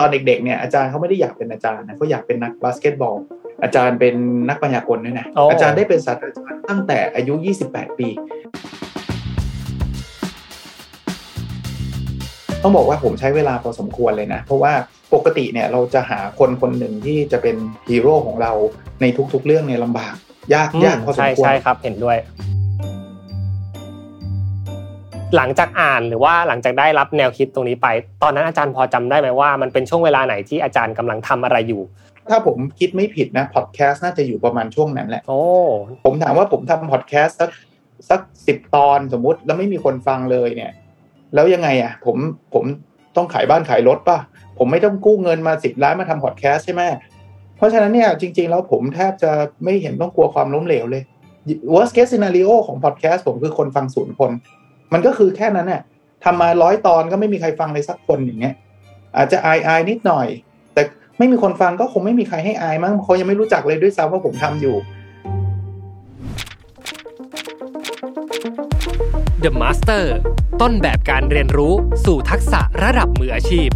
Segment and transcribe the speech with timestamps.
[0.00, 3.16] ตอนเด็กๆเนี่ยอาจารย์เขาไม่ได้อยากเป็นอาจารย์นะเขาอยากเป็นนักบาสเกตบอล
[3.62, 4.14] อาจารย์เป็น
[4.48, 7.34] นักมายากลด้วยนะอาจารย์ได้เป็นศาสตราจารย์ตั้งแต่อายุ
[7.66, 8.08] 28 ปี
[12.62, 14.72] ต้องบอกว่าผมใช้เวลาพอสมควรเลยนะ เพราะว่า
[15.14, 17.56] ปกติเนี่ยเราจะหาคนคนหนึ่งที่จะเป็น
[17.88, 18.52] ฮีโร่ของเรา
[19.00, 20.14] ในทุกๆเรื่องเนี่ยลำบาก
[20.54, 22.16] ยากยากพอสมควรใช่ใช่ครับเห็นด้วย
[25.36, 27.86] หลังจากอ่านหรือว่าหลังจากได้รับแนวคิดตรงนี้ไป
[28.22, 31.82] ตอนนั้นอาจารย์พอจำได้ไหมว่ามันเป็นช่วงเวลาไหนที่อาจารย์กำลังทำอะไรอยู่
[32.30, 35.40] ถ้าผมคิดไม่ผิดนะพอดแคสต์น่าจะอยู่ประมาณช่วงนั้นแหละโอ้
[36.04, 37.50] ผมถามว่าผมทำพอดแคสต์สัก
[38.10, 40.72] สักสิบตอนสมมุติแล้วไม่มีคนฟังเลยเนี่ย
[41.34, 42.16] แล้วยังไงอะ ผม
[42.54, 42.64] ผม
[43.16, 44.18] ต้องขายบ้านขายรถป่ะ
[44.58, 46.82] ผมไม่ต้องกู้เงินมาสิบล้านมาทำพอดแคสต์ใช่ไหม
[47.56, 49.30] เพราะฉะนั้นเนี่ยจริง ๆ แล้วผมแทบจะ
[49.64, 51.02] ไม่เห็นต้องกลัวความล้มเหลวเลย
[51.72, 54.30] worst case scenario ของพอดแคสต์ผมคือคนฟังศูนย์คน
[54.92, 55.82] มันก็คือแค่นั้นเนี่ย
[56.24, 58.54] ทำมาร้อยตอนก็ไม่มีใครฟังเลยสักคนอย่างเงี้ย
[59.16, 60.26] อาจจะอายอายนิดหน่อย
[60.74, 60.82] แต่
[61.18, 64.76] ไม่มีคนฟังก็คงไม่มีใครให้อายมั้งเขายังไม่รู้จักเลยด้วยซ้ำว่าผมทำอยู่
[69.44, 70.04] The Master
[70.60, 71.72] ต้นแบบการเรียนรู้
[72.04, 73.68] สู่ทักษะระดับมืออาชีพ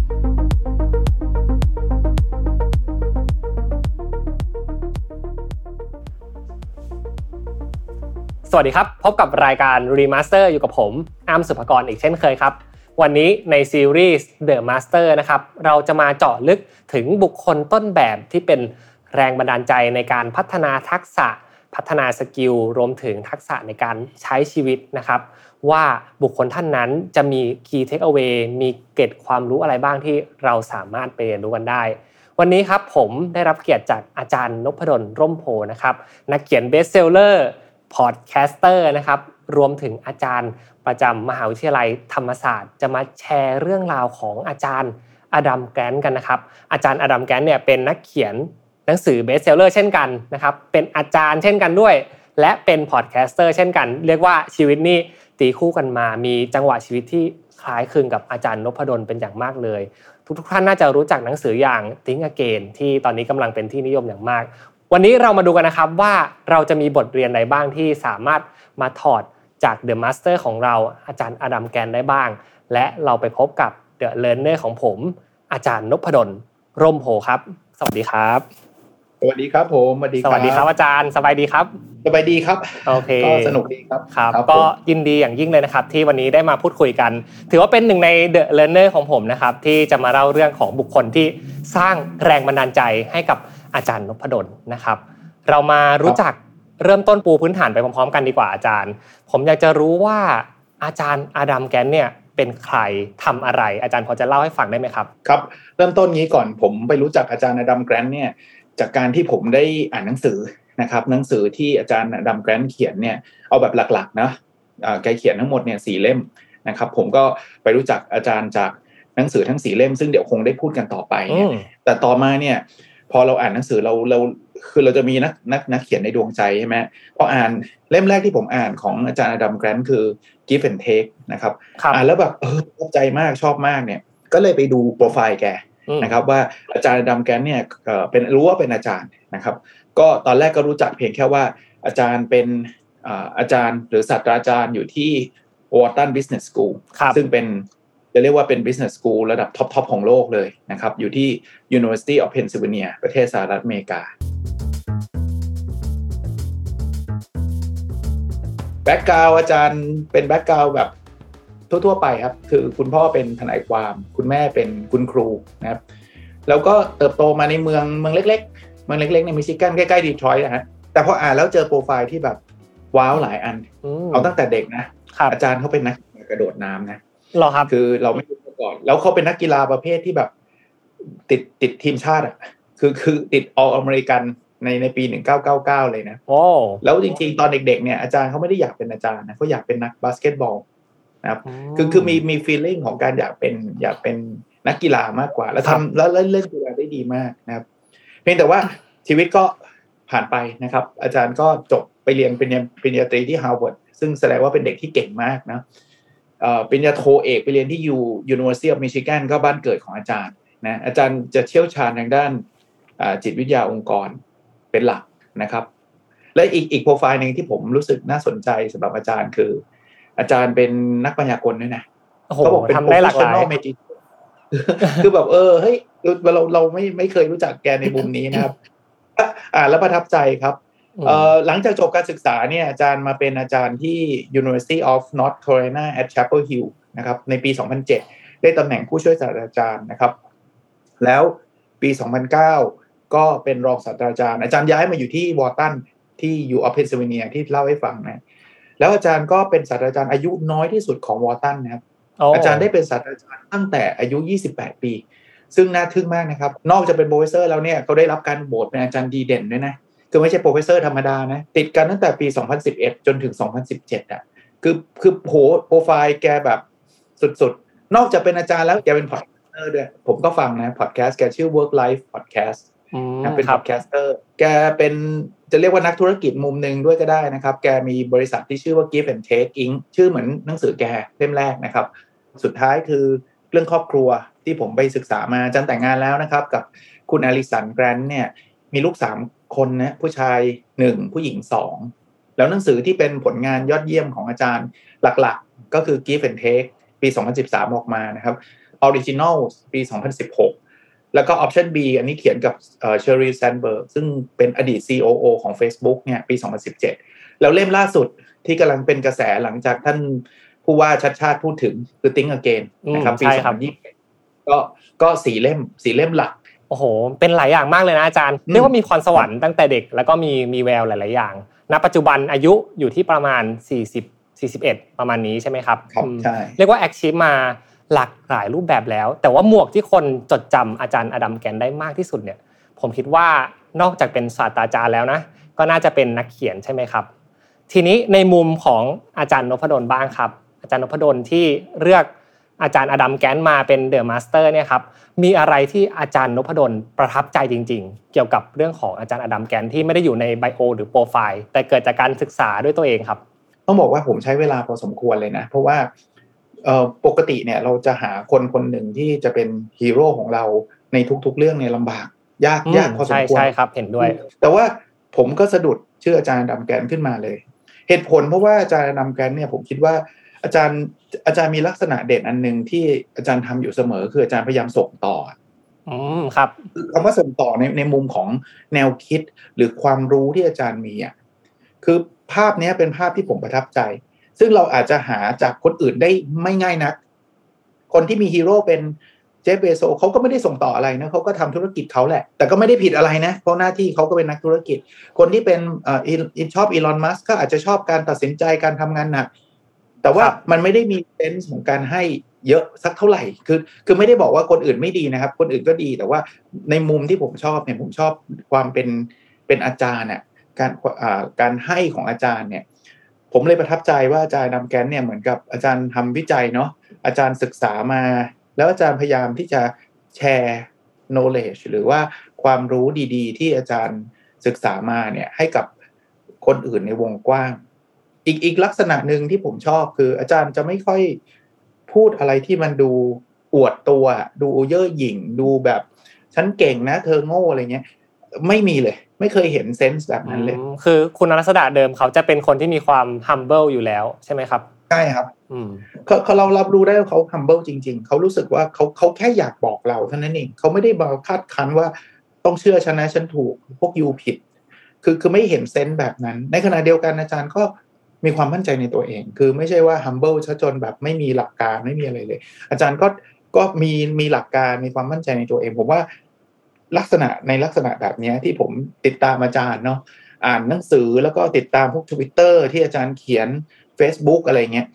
[8.58, 10.92] วัสดีครับ พบกับรายการ Remaster อยู่กับผม
[11.28, 12.52] อาร์มสุภกรอีกเช่นเคยครับ
[13.00, 16.60] วันนี้ในซีรีส์ The Master นะครับเราจะมาเจาะลึก
[16.92, 18.60] ถึงบุคคลต้นแบบที่เป็น
[19.14, 21.28] แรงบันดาลใจในการพัฒนาทักษะ
[21.74, 25.20] พัฒนา skill รวมถึงทักษะในการใช้ชีวิตนะครับ
[25.70, 25.84] ว่า
[26.22, 31.82] บุคคลท่านนั้นจะมี key takeaway มีเกร็ดความรู้อะไรบ้างที่เราสามารถไปเรียนรู้กันได้
[32.38, 35.94] วันนี้ครับผมได้รับเกียรติจากอาจารย์นภดลร่มโพธิ์นะครับ
[36.32, 39.20] นักเขียน bestseller podcaster นะครับ
[39.56, 40.50] รวมถึงอาจารย์
[40.86, 44.90] ประจำมหาวิทยาลัยธรรมศาสตร์ จะมาแชร์เรื่องราวของอาจารย์
[45.34, 46.40] อดัมแกรนต์กันนะครับ
[46.72, 48.34] อาจารย์อดัมแกรนต์เนี่ยเป็นนักเขียน
[48.86, 51.94] หนังสือ bestseller เช่นกันนะครับเป็นอาจารย์เช่นกันด้วย
[52.40, 54.98] และเป็น podcaster เช่นกัน เรียกว่าชีวิตนี้
[55.40, 57.24] ตีคู่กันมา มีจังหวะชีวิตที่
[57.60, 59.82] คล้ายคลึงกับอาจารย์นภดลเป็นอย่างมากเลย
[60.38, 64.44] ทุกๆท่านน่าจะรู้จักหนังสืออย่าง Think Again ที่ตอนนี้กำลังเป็นที่นิยมอย่างมาก
[64.92, 66.14] วันนี้เรามาดูกันนะครับว่า
[66.50, 68.40] เราจะมีบทเรียนใดบ้างที่สามารถ
[68.80, 69.22] มาถอด
[69.64, 70.74] จาก The Master ของเรา
[71.06, 72.28] อาจารย์อดัมแกรนต์ได้บ้าง
[72.72, 74.98] และเราไปพบกับ The Learner ของผม
[75.52, 76.28] อาจารย์นภดล
[76.82, 77.40] ร่มโพธิ์ครับ
[77.78, 78.40] สวัสดีครับ
[79.20, 81.64] สวัสดีครับผมสวัสดีสวัสดีครับอาจารย์สบายดีครับ
[82.06, 82.58] สบายดีครับ
[82.88, 87.10] โอเคก็สนุกดีครับครับ ก็ยินดีอย่างยิ่งเลยนะครับ ที่วันนี้ได้มาพูดคุยกัน
[87.50, 91.26] ถือว่าเป็นหนึ่งใน The Learner ของผมนะครับที่จะมาเล่าเรื่องของบุคคลที่
[91.76, 93.38] สร้างแรงบันดาลใจให้กับ
[93.74, 94.98] อาจารย์นพดลนะครับ
[95.48, 96.32] เรามารู้จัก
[96.84, 98.92] เริ่มต้นปูพื้นฐานไปพร้อมๆ กันดีกว่าอาจารย์
[99.30, 100.18] ผมอยากจะรู้ว่า
[100.84, 102.78] อาจารย์อาดัมแกนเนี่ยเป็นใคร
[103.24, 105.40] ทำอะไร อาจารย์พอจะเล่าให้ฟังได้ไหมครับครับ
[105.76, 108.30] เริ่มต้นงี้ก่อนผมไปรู้จักอาจารย์อาดัมแกรนเนี่ย
[108.80, 110.38] จากการที่ผมได้อ่านหนังสือ
[110.80, 113.16] นะครับหนังสือที่อาจารย์ดัมแกรนเขียนเนี่ย
[113.48, 114.30] เอาแบบหลักๆนะ
[115.02, 116.18] แกเขียนทั้งหมดเนี่ยสี่เล่ม
[116.68, 117.24] นะครับ ผมก็
[117.62, 118.70] ไปรู้จักอาจารย์จาก
[119.16, 121.14] หนังสือทั้งสี่เล่ม ซึ่งเดี๋ยวคงได้พูดกันต่อไป
[121.84, 122.56] แต่ต่อมาเนี่ย
[123.16, 124.18] พอเราอ่านหนังสือเราเรา
[124.70, 126.76] คือเราจะมีนักนักนักเขียนในดวงใจใช่ไหม
[127.16, 127.50] พออ่าน
[127.90, 130.04] เล่มแรกที่ผมอ่านของอาจารย์ดัมแกรนคือ
[130.48, 131.52] Give and Take นะครับ
[131.94, 134.00] อ่านแล้วแบบเออชอบใจมากชอบมากเนี่ย
[134.32, 135.46] ก็เลยไปดูโปรไฟล์แก
[136.02, 136.40] นะครับ ว่า
[136.74, 137.60] อาจารย์ดำแกนเนี่ย
[138.10, 139.54] เป็นรู้ว่าเป็นอาจารย์นะครับ
[139.98, 141.44] ก็ตอนแรกก็รู้จักเพียงแค่ว่า
[141.86, 142.46] อาจารย์เป็น
[143.38, 145.10] อาจารย์หรือศาสตราจารย์อยู่ที่
[145.76, 146.74] Wharton Business School
[147.16, 147.46] ซึ่งเป็น
[148.16, 151.28] จะเรียกว่าเป็น business school ระดับ top top ของโลกเลยนะครับ อยู่ที่
[151.78, 154.02] University of Pennsylvania ประเทศสหรัฐอเมริกา
[158.84, 160.88] background อาจารย์เป็น background แบบ
[161.68, 165.28] ทั่วๆไปครับ คือคุณพ่อเป็นทนายความ คุณแม่เป็นคุณครู
[165.62, 165.80] นะครับ
[166.48, 172.36] แล้วก็เติบโตมาในเมืองเมืองเล็ก ๆ เมืองเล็ก ๆ ในมิชิแกนใกล้ๆดีทรอยต์นะฮะแต่พออ่านแล้วเจอโปรไฟล์ที่แบบ
[172.96, 173.56] wow หลายอัน
[174.10, 174.84] เอาตั้งแต่เด็กนะ
[175.32, 175.96] อาจารย์เขาเป็นนัก
[176.30, 176.98] กระโดดน้ำนะ
[177.40, 180.30] หรอครับ คือเราไม่รู้มาก่อน แล้วเขาเป็นนักกีฬาประเภทที่แบบ
[181.30, 182.36] ติดติดทีมชาติอะ
[182.80, 184.22] คือคือติด All-American
[184.64, 185.02] ในในปี
[185.48, 186.42] 1999เลยนะโอ้
[186.84, 190.56] แล้วจริงๆ ตอนเด็ก ๆ เนี่ยอาจารย์เขาไม่ได้อยากเป็นอาจารย์นะเขาอยากเป็นนักบาสเกตบอล
[191.22, 191.40] นะครับ
[191.76, 194.16] คือคือมีมี feeling ของการอยากเป็นอยากเป็น
[194.68, 197.64] นักกีฬามากกว่า แล้วทำแล้วเล่นเล่นกีฬาได้ดีมากนะครับ
[198.22, 198.60] เพียงแต่ว่า
[199.08, 199.44] ชีวิตก็
[200.10, 205.60] ผ่านไปนะครับ อาจารย์ก็จบไปเรียนปริญญาปริญญาตรีที่ฮาร์วาร์ดซึ่งแสดงว่าเป็นเด็กที่เก่งมากนะ
[206.68, 207.96] ปริญญาโทเอกไปเรียนที่ยู
[208.34, 210.34] University of Michigan ก็บ้านเกิดของอาจารย์
[210.66, 212.30] นะอาจารย์จะเชี่ยวชาญทางด้าน
[213.22, 214.08] จิตวิทยาองค์กร
[214.70, 215.02] เป็นหลัก
[215.42, 215.64] นะครับ
[216.34, 219.50] และอีกอีกโปรไฟล์หนึ่งที่ผมรู้สึกน่าสนใจสำหรับอาจารย์คือ
[220.18, 220.70] อาจารย์เป็น
[221.04, 221.84] นักมายากลด้วยนะ
[222.34, 223.34] เขาบอกเป็นทำได้หลากหลาย
[225.02, 225.76] คือแบบเออเฮ้ย
[226.34, 228.54] เราเราไม่ไม่เคยรู้จักแกในมุมนี้นะครับ
[229.54, 230.63] อ่านแล้วประทับใจครับเอ่อ
[231.46, 233.98] หลังจากจบการศึกษาเนี่ยอาจารย์มาเป็นอาจารย์ที่
[234.40, 236.66] University of North Carolina at Chapel Hill
[236.98, 237.50] นะครับในปี
[237.96, 240.12] 2007 ได้ตำแหน่งผู้ช่วยศาสตราจารย์นะครับ
[241.04, 241.22] แล้ว
[241.82, 241.90] ปี
[242.52, 245.72] 2009 ก็เป็นรองศาสตราจารย์ อาจารย์ย้ายมาอยู่ที่วอร์ตัน
[246.20, 248.22] ที่ U of Pennsylvania ที่เล่าให้ฟังนะ
[248.78, 251.82] แล้วอาจารย์ก็เป็นศาสตราจารย์อายุน้อยที่สุดของวอร์ตันนะครับ
[252.34, 254.18] อาจารย์ได้เป็นศาสตราจารย์ตั้งแต่อายุ
[254.50, 254.92] 28 ปี
[255.56, 259.74] ซึ่งน่าทึ่งมากนะครับ นอกจากเป็น professor แล้วเนี่ยเขาได้รับการโหวตเป็นอาจารย์ดีเด่นด้วยนะ
[260.14, 262.26] คือไม่ใช่ professor ธรรมดานะ ติดกันตั้งแต่ปี
[262.66, 263.34] 2011 จนถึง
[263.72, 264.22] 2017อะ
[264.62, 265.34] คือคือโห
[265.66, 266.60] โปรไฟล์แกแบบ
[267.40, 272.60] สุดๆ นอกจากเป็นอาจารย์แล้วแกเป็น podcaster ด้วยผมก็ฟังนะพอดแคสต์แกชื่อ Work Life Podcast
[273.36, 274.44] เป็น podcaster แก
[274.78, 274.94] เป็น
[275.52, 279.74] จะเรียกว่านักธุรกิจมุมหนึ่งด้วยก็ได้นะครับ แกมีบริษัทที่ชื่อว่า Give and Take Inc.
[279.96, 280.84] ชื่อเหมือนหนังสือแก
[281.18, 281.86] เล่มแรกนะครับ
[282.44, 283.04] สุดท้ายคือ
[283.50, 284.08] เรื่องครอบครัว
[284.44, 286.62] ที่ผมไปศึกษามาอาจารย์แต่งงานแล้วนะครับ กับ
[287.10, 288.26] คุณอลิสันแกรนต์เนี่ย
[288.74, 289.18] มีลูกสาม
[289.56, 290.40] คนนะผู้ชาย
[290.78, 291.76] หนึ่งผู้หญิงสอง
[292.36, 294.68] แล้วหนังสือที่เป็นผลงานยอดเยี่ยมของอาจารย์
[295.20, 296.68] หลักๆ ก็คือ Give and Take
[297.02, 297.08] ปี
[297.42, 298.34] 2013 ออกมานะครับ
[298.86, 299.36] Originals
[299.72, 299.80] ปี
[300.46, 302.54] 2016 แล้วก็ Option B อันนี้เขียนกับ
[303.00, 304.06] เชอริล แซนด์เบิร์กซึ่ง
[304.36, 306.34] เป็นอดีต COO ของ Facebook เนี่ยปี
[306.88, 308.06] 2017 แล้วเล่มล่าสุด
[308.46, 309.98] ที่กำลังเป็นกระแสหลังจากท่าน
[310.64, 312.64] ผู้ว่าชัดชาติพูดถึงคือ Think Again
[312.94, 313.26] นะครับปี
[313.86, 314.56] 2020ก็
[315.02, 316.86] ก็สี่เล่มสี่เล่มหลักโอ้โห
[317.20, 321.34] เป็นหลายอย่างมากเลยนะอาจารย์ เรียกว่ามีพรสวรรค์ตั้งแต่เด็ก แล้วก็มีมีแววหลาย ๆ อย่าง
[321.72, 323.42] ณ ปัจจุบันอายุอยู่ที่ประมาณ
[324.00, 327.32] 40 41 ประมาณนี้ใช่ไหมครับครับใช่เรียกว่าแอคชีพมา
[327.94, 332.38] หลากหลายรูปแบบแล้ว แต่ว่าหมวกที่คนจดจำอาจารย์อดัมแกนได้มากที่สุดเนี่ย
[332.80, 333.26] ผมคิดว่า
[333.80, 335.20] นอกจากเป็นศาสตราจารย์แล้วนะ
[335.58, 337.04] ก็น่าจะเป็นนักเขียนใช่ไหมครับ
[337.72, 338.82] ทีนี้ในมุมของ
[339.18, 340.30] อาจารย์นภดลบ้างครับ
[340.62, 341.44] อาจารย์นภดลที่
[341.82, 342.04] เลือก
[342.62, 344.82] อาจารย์อดัมแกรนต์มาเป็น The Master เนี่ยครับ
[345.22, 353.18] มีอะไรที่อาจารย์นภดลประทับใจจริง ๆ เกี่ยวกับเรื่องของอาจารย์อดัมแกรนต์ที่ไม่ได้อยู่ใน bio หรือโปรไฟล์แต่เกิดจากการศึกษาด้วยตัวเองครับ
[353.66, 355.76] ต้องบอกว่าผมใช้เวลาพอสมควรเลยนะ เพราะว่า
[357.06, 359.48] ปกติเนี่ยเราจะหาคนคนหนึ่งที่จะเป็น
[359.80, 360.44] ฮีโร่ของเรา
[360.92, 362.06] ในทุกๆ เรื่องเนี่ยลำบาก
[362.46, 364.08] ยากยากพอสมควรใช่ครับเห็นด้วย
[364.40, 364.64] แต่ว่า
[365.16, 367.36] ผมก็สะดุดชื่ออาจารย์ดำแกนขึ้นมาเลย
[367.88, 369.94] เหตุผลเพราะว่าอาจารย์ดำแกนเนี่ยผมคิดว่า
[370.44, 370.82] อาจารย์
[371.26, 372.84] อาจารย์มีลักษณะเด่นอันหนึ่งที่
[373.16, 375.16] อาจารย์ทำอยู่เสมอคืออาจารย์พยายามส่งต่อ
[375.90, 376.48] อืมครับ
[376.92, 378.28] คำว่าส่งต่อในในมุมของ
[378.74, 379.20] แนวคิด
[379.56, 381.14] หรือความรู้ที่อาจารย์มีอะ
[381.84, 381.98] คือ
[382.32, 383.80] ภาพนี้เป็นภาพที่ผมประทับใจ
[384.38, 386.10] ซึ่งเราอาจจะหาจากคนอื่นได้
[386.42, 386.94] ไม่ง่ายนัก
[387.94, 388.80] คนที่มีฮีโร่เป็น
[389.42, 394.78] เจฟเบโซเขาก็ไม่ได้ส่งต่ออะไรนะเขาก็ทำธุรกิจเขาแหละ แต่ก็ไม่ได้ผิดอะไรนะ เพราะหน้าที่เขาก็เป็นนักธุรกิจ
[395.18, 395.88] คนที่เป็นอ
[396.54, 399.26] ชอบอีลอนมัสก็อาจจะชอบการตัดสินใจการทำงานหนัก
[400.04, 402.02] แต่ว่ามันไม่ได้มีเซนส์ของการให้
[402.48, 406.20] เยอะสักเท่าไหร่ คือ คือไม่ได้บอกว่าคนอื่นไม่ดีนะครับ คนอื่นก็ดี แต่ว่า
[406.70, 408.12] ในมุมที่ผมชอบเนี่ย ผมชอบ
[408.52, 408.88] ความเป็น
[409.46, 410.20] เป็นอาจารย์เนี่ย
[410.58, 410.72] การ
[411.40, 412.64] การให้ของอาจารย์เนี่ย
[413.32, 416.68] ผมเลยประทับใจว่าอาจารย์นำแกนเนี่ยเหมือนกับอาจารย์ทำวิจัยเนาะ
[417.06, 418.02] อาจารย์ศึกษามา
[418.56, 419.62] แล้วอาจารย์พยายามที่จะ
[420.16, 420.60] แชร์
[421.14, 422.00] knowledge หรือว่า
[422.42, 424.00] ความรู้ดีๆ ที่อาจารย์
[424.46, 425.66] ศึกษามาเนี่ยให้กับ
[426.46, 427.52] คนอื่นในวงกว้าง
[428.26, 431.00] อีกอีกลักษณะหนึ่งที่ผมชอบคือ อาจารย์จะไม่ค่อย
[431.92, 432.90] พูดอะไรที่มันดู
[433.54, 434.04] อวดตัว
[434.42, 435.82] ดูเย่อหยิ่ง ดูแบบ
[436.34, 437.84] ฉันเก่งนะ เธอโง่อะไรเงี้ย
[438.48, 444.60] ไม่มีเลย ไม่เคยเห็นเซนส์แบบนั้นเลย คือคุณลักษณะเดิมเขาจะเป็นคนที่มีความ humble อยู่แล้วใช่ไหมครับ
[444.90, 445.26] ใช่ครับ
[446.06, 451.86] เขาเขาเรารับรู้ได้ว่าเขา humble จริง ๆ เขารู้สึกว่าเขาเขาแค่อยากบอกเราเท่านั้นเองเขาไม่ได้มาคาดคันว่า
[452.44, 454.36] ต้องเชื่อฉันนะฉันถูกพวกยูผิด
[455.04, 457.62] คือคือไม่เห็นเซนส์แบบนั้น ในขณะเดียวกันอาจารย์ก็
[458.24, 462.38] มีความมั่นใจในตัวเอง คือไม่ใช่ว่า humble ซะจนแบบไม่มีหลักการไม่มีอะไรเลย
[462.70, 463.06] อาจารย์ก็
[463.56, 466.00] ก็มีมีหลักการมีความมั่นใจในตัวเอง ผมว่า
[466.98, 468.70] ลักษณะในลักษณะแบบนี้ที่ผม
[469.06, 469.98] ติดตามอาจารย์เนาะ
[470.46, 473.48] อ่านหนังสือแล้วก็ติดตามพวกทวิตเตอร์ที่อาจารย์เขียน
[473.98, 474.86] Facebook อะไรเงี้ย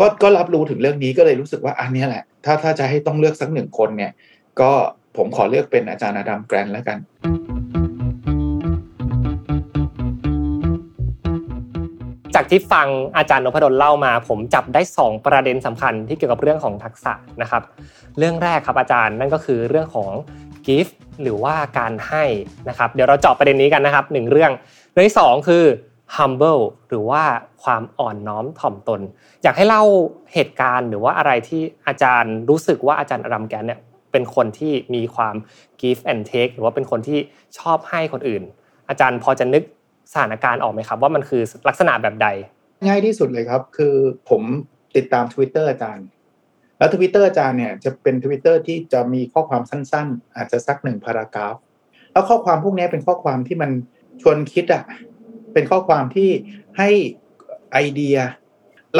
[0.00, 4.12] ก็ก็รับรู้ถึงเรื่องนี้ก็เลยรู้สึกว่าอันนี้แหละ ถ้าถ้าจะให้ต้องเลือกสักหนึ่งคนเนี่ย
[4.60, 4.72] ก็
[5.16, 6.98] ผมขอเลือกเป็นอาจารย์อดัมแกรนแล้วกัน
[12.38, 17.12] จากที่ฟังอาจารย์นพดลเล่ามา ผมจับได้ 2 ประเด็นสำคัญที่เกี่ยวกับเรื่องของทักษะ
[17.42, 17.62] นะครับ
[18.18, 20.10] เรื่องแรกครับอาจารย์นั่นก็คือเรื่องของ
[20.66, 22.24] gift หรือว่าการให้
[22.68, 24.52] นะครับ เดี๋ยวเราเจาะประเด็นนี้กันนะครับหนึ่งเรื่อง
[24.92, 25.64] เรื่องที่2คือ
[26.16, 27.22] humble หรือว่า
[27.64, 29.00] ความอ่อนน้อมถ่อมตน
[29.42, 29.82] อยากให้เล่า
[30.32, 33.80] เหตุการณ์หรือว่าอะไรที่อาจารย์รู้สึกว่าอาจารย์อรัมแกนเนี่ย
[34.12, 35.34] เป็นคนที่มีความ
[35.80, 37.18] give and take หรือว่าเป็นคนที่
[37.58, 38.42] ชอบให้คนอื่น
[38.88, 39.62] อาจารย์พอจะนึก
[40.12, 42.28] สถานการณ์ออกไหมครับ ว่ามันคือลักษณะแบบใด
[42.86, 43.94] ง่ายที่สุดเลยครับ คือ
[44.30, 44.42] ผม
[44.96, 46.06] ติดตาม Twitter อาจารย์
[46.78, 51.54] แล้วทวิตเตอร์อาจารย์เนี่ยจะเป็นทวิตเตอร์ที่จะมีข้อความสั้น ๆ อาจจะสักหนึ่ง paragraph
[52.12, 53.70] แล้วข้อความพวกนี้เป็นข้อความที่มัน
[54.22, 54.84] ชวนคิดอะ
[55.52, 56.30] เป็นข้อความที่
[56.78, 56.88] ให้
[57.72, 58.16] ไอเดีย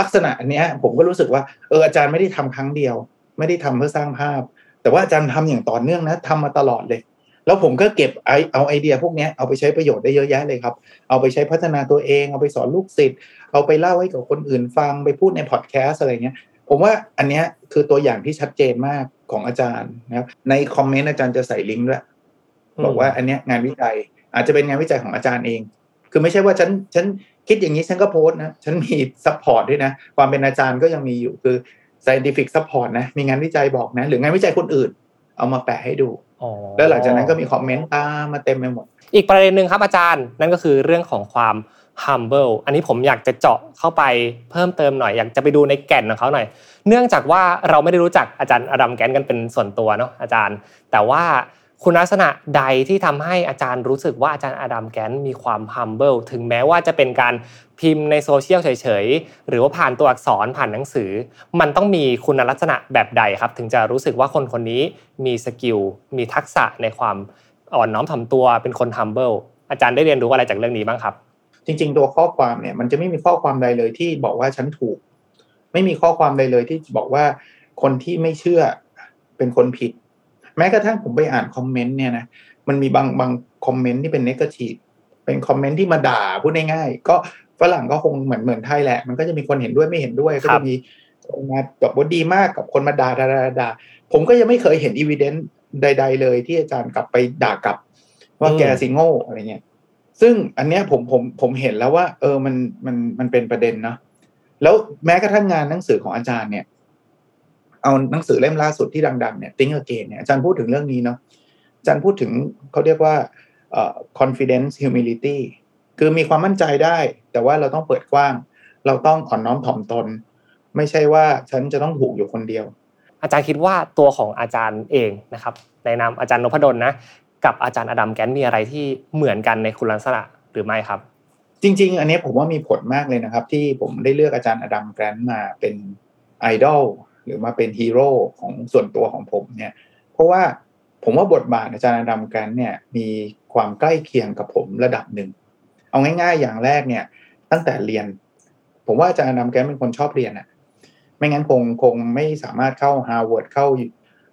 [0.01, 2.97] ลักษณะเนี้ย ผมก็รู้สึกว่าเอออาจารย์ไม่ได้ทำครั้งเดียว
[3.39, 4.43] ไม่ได้ทำเพื่อสร้างภาพ
[4.83, 7.01] แต่ว่าอาจารย์ทำอย่างต่อเนื่องนะทำมาตลอดเลย
[7.47, 10.75] แล้วผมก็เก็บไอเอาไอเดียพวกนี้เอาไปใช้ประโยชน์ได้เยอะแยะเลยครับ
[11.09, 13.19] เอาไปใช้พัฒนาตัวเอง เอาไปสอนลูกศิษย์
[13.53, 16.37] เอาไปเล่าให้กับคนอื่นฟังไปพูดในพอดแคสต์อะไรเงี้ย
[16.69, 22.03] ผมว่าอันเนี้ยคือตัวอย่างที่ชัดเจนมากของอาจารย์นะครับในคอมเมนต์อาจารย์จะใส่ลิงก์ด้วย
[22.85, 23.95] บอกว่าอันเนี้ยงานวิจัย
[24.35, 25.61] อาจจะเป็นงานวิจัยของอาจารย์เอง
[26.13, 27.05] คือไม่ใช่ว่าฉันฉัน
[27.49, 31.57] คิดอย่างนี้ฉันก็โพสต์นะฉันมี support ด้วยนะ ความเป็นอาจารย์ก็ยังมีอยู่คือ
[32.05, 34.91] scientific support นะมีงานวิจัยบอกนะ หรืองานวิจัยคนอื่น
[35.39, 36.09] เอามาแปะให้ดู
[36.77, 41.57] แล้วหลังจากนั้นก็มีคอมเมนต์ตามมาเต็มไปหมด อีกประเด็นหนึ่งครับอาจารย์ นั่นก็คือเรื่องของความ
[42.05, 44.03] humble อันนี้ผมอยากจะเจาะเข้าไป
[44.51, 46.47] เพิ่มเติมหน่อย อยากจะไปดูในแก่นของเขาหน่อย
[46.89, 50.57] เนื่องจากว่าเราไม่ได้รู้จักอาจารย์อดัมแกนกันเป็นส่วนตัวเนาะอาจารย์
[50.93, 51.23] แต่ว่า
[51.83, 57.35] คุณลักษณะใดที่ทำให้อาจารย์รู้สึกว่าอาจารย์อดัมแกนมีความ humble ถึงแม้ว่าจะเป็นการ
[57.81, 58.69] พิมพ์ในโซเชียลเฉ
[59.05, 61.11] ยๆ หรือว่าผ่านตัวอักษรผ่านหนังสือ
[61.61, 64.83] มันต้องมีคุณลักษณะแบบใดครับ ถึงจะรู้สึกว่าคนคนนี้
[65.25, 65.79] มี skill
[66.17, 67.17] มีทักษะในความ
[67.75, 69.35] อ่อนน้อมถ่อมตัวเป็นคน humble
[69.71, 71.15] อาจารย์ได้เรียนรู้อะไรจากเรื่องนี้บ้างครับ
[71.67, 74.97] จริง ๆ ตัวข้อความเนี่ยมันจะไม่มีข้อความใดเลยที่บอกว่าฉันถูก
[75.73, 77.25] ไม่มีข้อความใดเลยที่บอกว่า
[77.83, 78.61] คนที่ไม่เชื่อ
[79.37, 79.93] เป็นคนผิด
[80.59, 82.25] แม้กระทั่งผมไปอ่านคอมเมนต์เนี่ยนะ
[82.69, 83.31] มันมีบางบาง
[83.67, 84.75] คอมเมนต์ที่เป็น negative
[85.25, 87.17] เป็นคอมเมนต์ที่มาด่าพูดง่ายๆก็
[87.61, 90.75] ฝรั่งก็คงเหมือนเหมือนไทยแหละ มันก็จะมีคนเห็นด้วยไม่เห็นด้วยก็จะมี
[91.27, 93.27] คนมาบอกว่าดีมากกับคนมาด่าด่า
[93.61, 93.69] ด่า
[94.13, 95.45] ผมก็ยังไม่เคยเห็นอีเวนต์
[95.83, 97.77] ใด ๆ เลย ที่อาจารย์กลับไปด่ากลับ
[98.41, 99.63] ว่าแกสิโง่อะไรเงี้ย
[100.21, 102.55] ซึ่งอันเนี้ยผมผมผมเห็นแล้วว่า เออมัน
[102.87, 103.97] มันมันเป็นประเด็นเนาะ
[104.63, 104.75] แล้ว
[105.07, 106.65] แม้กระทั่งงานหนังสือของอาจารย์เนี่ย
[107.87, 111.19] เอาหนังสือเล่มล่าสุดที่ดังๆเนี่ย Think Again เนี่ยอาจารย์พูดถึงเรื่องนี้เนาะ
[111.79, 112.31] อาจารย์พูดถึง
[112.73, 113.15] เขาเรียกว่า
[113.73, 115.39] เอ่อ confidence humility
[115.99, 116.99] คือมีความมั่นใจได้
[117.33, 118.35] แต่ว่าเราต้องเปิดกว้าง
[118.87, 120.07] เราต้องอ่อนน้อมถ่อมตน
[120.77, 122.65] ไม่ใช่ว่าฉันจะต้องถูกอยู่คนเดียว
[123.23, 126.93] อาจารย์คิดว่าตัวของอาจารย์เองนะครับ ในนามอาจารย์นพดลนะ
[127.45, 131.01] กับอาจารย์อดัมแกนมีอะไรที่เหมือนกันในคุณลักษณะหรือไม่ครับ
[131.63, 135.75] จริง ๆ อันนี้ผมว่ามีผลมากเลยนะครับ ที่ผมได้เลือกอาจารย์อดัมแกรนมาเป็น
[136.41, 136.83] ไอดอล
[137.27, 138.09] หรือมาเป็นฮีโร่
[138.41, 139.73] ของส่วนตัวของผมเนี่ย
[140.13, 140.43] เพราะว่า
[141.05, 143.07] ผมว่าบทบาทอาจารย์อดัมแกรนท์เนี่ยมี
[143.55, 145.29] ความใกล้เคียงกับผมระดับหนึ่ง
[145.91, 147.05] เอาง่าย ๆ อย่างแรกเนี่ย
[147.51, 148.07] ตั้งแต่เรียน
[148.87, 150.47] ผมว่าอาจารย์อดัมแกรนท์เป็นคนชอบเรียนอะ
[151.19, 153.67] ไม่งั้นคงคงไม่สามารถเข้าฮาร์วาร์ดเข้า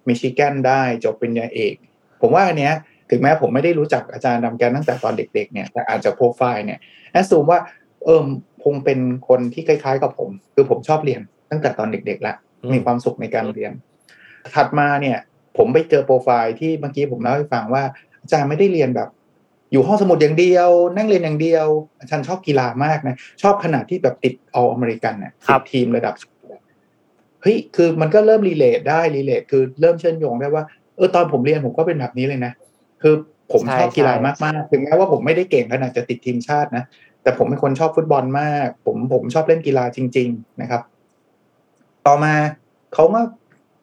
[0.08, 1.74] มิชิแกนได้จบปริญญาเอก
[2.20, 2.74] ผมว่าอันเนี้ย
[3.10, 6.78] ถึงแม้ผมไม่ได้รู้จักอาจารย์อดัม แกรนท์ตั้งแต่ตอนเด็ก ๆ เนี่ยแต่อาจจะโปรไฟล์เนี่ย
[7.12, 7.60] assume ว่า
[8.04, 8.26] เออ
[8.64, 8.98] คงเป็น
[9.28, 11.20] คนที่คล้ายๆ กับผม คือผมชอบเรียน
[11.50, 12.36] ตั้งแต่ตอนเด็กๆแล้ว
[12.72, 13.72] มีความสุขในการเรียน
[14.54, 15.18] ถัดมาเนี่ย
[15.56, 17.82] ผมไปเจอโปรไฟล์ที่เมื่อกี้ผมเล่าให้ฟังว่า
[18.22, 19.08] อาจารย์ไม่ได้เรียนแบบ
[19.72, 21.66] อยู่ห้องสมุดอย่างเดียว นั่งเรียนอย่างเดียว
[22.00, 26.14] อาจารย์ชอบกีฬามากนะชอบขนาดที่แบบติดเอาอเมริกันเนี่ยติดทีมระดับ
[27.42, 30.64] เฮ้ยคือมันก็เริ่มรีเลทได้รีเลทคือเริ่มเชื่อมโยงได้ว่า
[30.96, 32.52] เออตอนผมเรียนผมก็เป็นแบบนี้เลยนะ
[33.02, 33.14] คือ
[33.52, 36.84] ผมชอบกีฬามากๆ ถึงแม้ว่าผมไม่ได้เก่งขนาดจะติดทีมชาตินะ
[37.22, 40.82] แต่ผมเป็นคนชอบฟุตบอลมาก ผมผมชอบเล่นกีฬาจริง ๆ นะครับ
[42.06, 42.34] ต่อมา
[42.94, 43.22] เขามา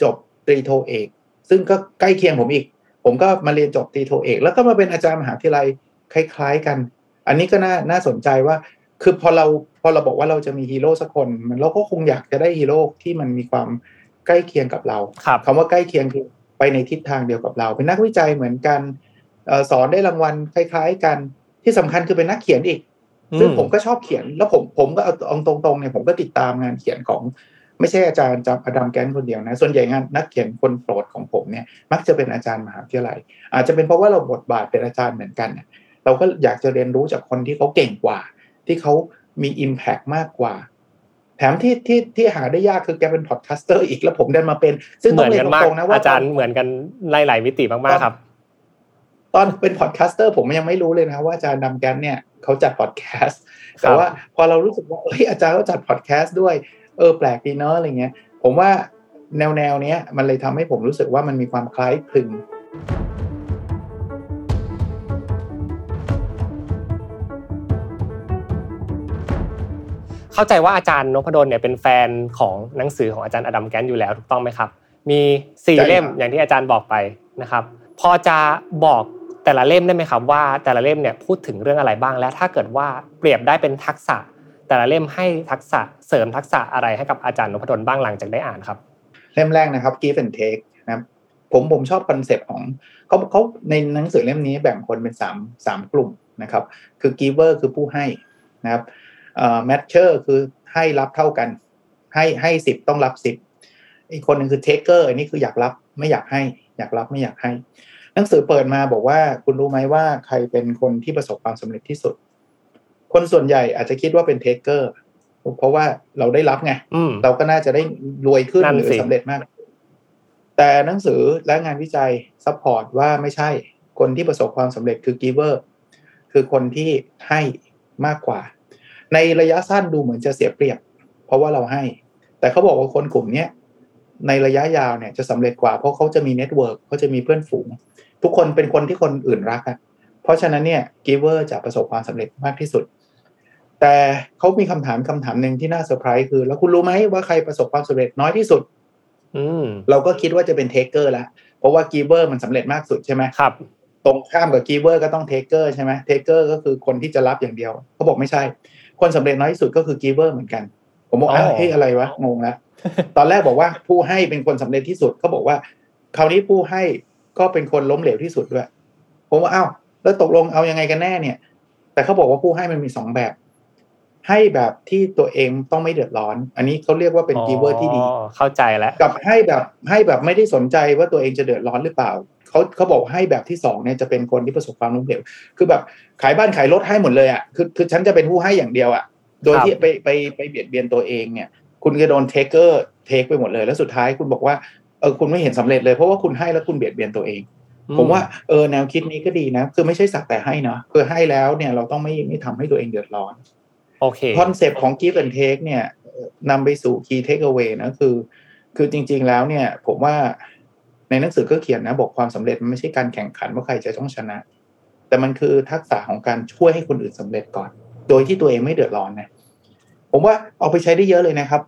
[0.01, 0.15] จบ
[0.47, 1.07] ตรีโทเอก
[1.49, 2.65] ซึ่งก็ใกล้เคียงผมอีก
[3.05, 5.67] ผมก็มาเรียนจบตรีโทเอก แล้วก็มาเป็นอาจารย์มหาวิทยาลัย
[6.13, 6.77] คล้ายๆกัน
[7.27, 8.55] อันนี้ก็น่าน่าสนใจว่า
[9.01, 9.45] คือพอเรา
[9.81, 13.67] พอเราบอกว่าเราจะมีฮีโร่สักคนมันเราก็คงอยากจะได้ฮีโร่ที่มันมีความ
[14.27, 14.99] ใกล้เคียงกับเรา
[15.45, 16.25] คำว่าใกล้เคียงคือ
[16.57, 18.79] ไปในทิศทางเดียวกับเรา เป็นนักวิจัยเหมือนกัน
[19.71, 21.17] สอนได้รางวัลคล้าย ๆ กัน
[21.63, 22.79] ที่สำคัญคือเป็นนักเขียนอีก
[23.39, 27.21] ซึ่งผมก็ชอบเขียนแล้วผมผมก็เอาตรงๆเนี่ยผมก็ติดตามงานเขียนของ
[27.81, 33.17] ไม่ใช่อาจารย์อดัมแกรนท์คนเดียวนะส่วนใหญ่งานนักเขียนคนโปรดของผมเนี่ยมักจะเป็นอาจารย์มหาวิทยาลัย
[33.53, 35.67] อาจจะเป็นเพราะว่าเราบทบาทเป็นอาจารย์เหมือนกันเนี่ย
[36.03, 38.19] เราก็อยากจะเรียนรู้จากคนที่เขาเก่งกว่า
[38.67, 38.93] ที่เขา
[39.43, 40.55] มี impact มากกว่า
[41.37, 44.73] แถมที่ที่ที่หาได้ยากคือแกเป็น podcaster อีกแล้วผมเดินมาเป็น
[45.03, 46.67] ซึ่งต้องเรียนตรงๆนะว่าอาจารย์เหมือนกัน
[47.11, 48.15] หลายๆมิติมากๆครับ
[49.35, 53.41] ตอนเป็น podcaster ผมยังไม่รู้เลยนะว่าอาจารย์อดัม แกรนท์เนี่ยเขาจัดพอดแคสต์
[53.81, 58.11] แต่ว่าพอเรารู้สึกว่าเอ้ยอาจารย์เขาจัดพอดแคสต์ด้วยเออแปลกดีเนาะอะไรเงี้ย
[58.43, 58.69] ผมว่า
[59.37, 62.29] แนวแนวเนี้ยมันเลยทำให้ผมรู้สึกว่ามันมีความคล้ายคลึง
[70.33, 74.69] เข้าใจว่าอาจารย์นพดลเนี่ยเป็นแฟนของหนังสือของอาจารย์อดัมแกรนท์อยู่แล้วถูกต้องไหมครับ
[75.09, 75.19] มี
[75.65, 76.95] สี่เล่มอย่างที่อาจารย์บอกไป
[77.41, 77.63] นะครับ
[77.99, 78.37] พอจะ
[78.85, 79.03] บอก
[79.45, 82.87] แต่ละเล่มได้ไหมครับว่าแต่ละเล่มเนี่ยพูดถึงเรื่องอะไรบ้างและถ้าเกิดว่า
[83.19, 84.17] เปรียบได้เป็นทักษะ
[84.71, 88.77] แต่ละเล่มให้ทักษะเสริมทักษะอะไรให้กับอาจารย์นพดลบ้างหลังจากได้อ่านครับ
[89.33, 91.03] เล่มแรกนะครับ Give and Take นะครับ
[91.53, 92.61] ผมผมชอบคอนเซปต์ของ
[93.07, 96.09] เขาเขาในหนังสือเล่มนี้แบ่งคนเป็นสามสามกลุ่ม
[96.43, 96.63] นะครับ
[97.01, 98.05] คือ giver คือผู้ให้
[98.63, 98.83] นะครับ
[99.37, 100.39] เอ่อ matcher คือ
[100.73, 101.49] ให้รับเท่ากัน
[102.15, 103.35] ให้ให้สิบต้องรับสิบ
[104.11, 106.41] อีกคนหนึ่งคือ taker อันนี้คืออยากรับไม่อยากให้
[106.77, 107.51] อยากรับไม่อยากให้
[108.15, 112.15] หนังสือเปิดมาบอกว่าคุณรู้ไหมว่าใครเป็นคนที่ประสบความสำเร็จที่สุด
[113.13, 114.81] คนส่วนใหญ่อาจจะคิดว่าเป็น taker
[115.57, 115.85] เพราะว่า
[116.19, 117.81] เราได้รับไงอืมเราก็น่าจะได้
[118.27, 119.41] รวยขึ้นนั่นหรือสิสำเร็จมาก
[120.57, 122.11] แต่หนังสือและงานวิจัย
[122.45, 123.49] support ว่าไม่ใช่
[123.99, 125.53] คนที่ประสบความสำเร็จคือ giver
[126.31, 126.89] คือคนที่
[127.29, 127.41] ให้
[128.05, 128.39] มากกว่า
[129.13, 130.79] ในระยะสั้นดูเหมือนจะเสียเปรียบ
[131.25, 131.83] เพราะว่าเราให้
[132.39, 133.47] แต่เขาบอกว่าคนกลุ่มเนี้ย
[134.27, 137.67] ในระยะยาวเนี่ยจะสำเร็จกว่าเพราะเขาจะมี network เขาจะมีเพื่อนฝูง
[138.23, 139.77] ทุกคนเป็นคนที่คนอื่นรักอะ
[140.23, 142.83] เพราะฉะนั้นเนี่ย giver จะประสบความสำเร็จมากที่สุด
[143.81, 143.95] แต่
[144.39, 148.61] เขามีคำถามคำถามหนึ่งที่น่าเซอร์ไพรส์คือ แล้วคุณรู้ไหมว่าใครประสบความสำเร็จน้อยที่สุด
[149.37, 151.27] อืมเราก็คิดว่าจะเป็น taker แล้ว
[151.59, 153.53] เพราะว่า giver มันสำเร็จมากสุดใช่ไหมครับ
[154.05, 158.41] ตรงข้ามกับ giver ก็ต้อง taker ใช่ไหม taker ก็คือคนที่จะรับอย่างเดียวเขาบอกไม่ใช่
[159.01, 160.63] คนสำเร็จน้อยที่สุดก็คือ giver เหมือนกัน
[161.09, 162.55] ผมบอกอ๋ออ้าวเฮ้ยอะไรวะงงแล้ว
[163.17, 165.55] ตอนแรกบอกว่าผู้ให้เป็นคนสำเร็จที่สุดเขาบอกว่า
[166.17, 166.81] คราวนี้ผู้ให้
[167.39, 168.67] ก็เป็นคนล้มเหลวที่สุดด้วย
[169.29, 169.67] ผมว่าอ้าว
[170.03, 171.37] แล้วตกลงเอายังไงกันแน่เนี่ย
[171.93, 173.31] แต่เขาบอกว่าผู้ให้มันมีสองแบบ
[174.27, 182.11] ให้แบบที่ตัวเองต้องไม่เดือดร้อน อันนี้เขาเรียกว่าเป็น giver ที่ดีอ๋อเข้าใจแล้วกับให้แบบให้แบบไม่ได้สนใจว่าตัวเองจะเดือดร้อนหรือเปล่า
[182.49, 185.21] เขาเขาบอกให้แบบที่สองเนี่ยจะเป็นคนที่ประสบความล้มเหลว
[185.57, 185.81] คือแบบ
[186.21, 189.03] ขายบ้านขายรถให้หมดเลยอะคือคือฉันจะเป็นผู้ให้อย่างเดียวอะ
[189.43, 191.49] โดยครับที่ไปไปไปเบียดเบียนตัวเองเนี่ย
[191.83, 194.55] คุณจะโดน taker take ไปหมดเลยแล้วสุดท้ายคุณบอกว่า
[195.01, 197.41] เออคุณไม่เห็นสำเร็จเลยเพราะว่าคุณให้แล้วคุณเบียดเบียนตัวเอง
[197.97, 203.33] ผมว่าเออแนวคิดนี้ก็ดีนะ คือไม่ใช่สักแต่ให้เนาะคือให้แล้วเนี่ยเราต้องไม่ไม่ทำให้ตัวเองเดือดร้อน
[204.01, 208.15] โอเคคอนเซปต์ของ Give and Take เนี่ยเอ่อนำไปสู่ key takeaway นะคือ
[208.77, 210.15] คือจริง ๆแล้วเนี่ย ผมว่า
[211.09, 214.37] ในหนังสือก็เขียนนะ บอกความสำเร็จมันไม่ใช่การแข่งขันว่าใครจะต้องชนะ
[215.07, 217.69] แต่มันคือทักษะของการช่วยให้คนอื่นสำเร็จก่อน
[218.09, 219.29] โดยที่ตัวเองไม่เดือดร้อนนะ
[220.11, 221.61] ผมว่าเอาไปใช้ได้เยอะเลยนะครับ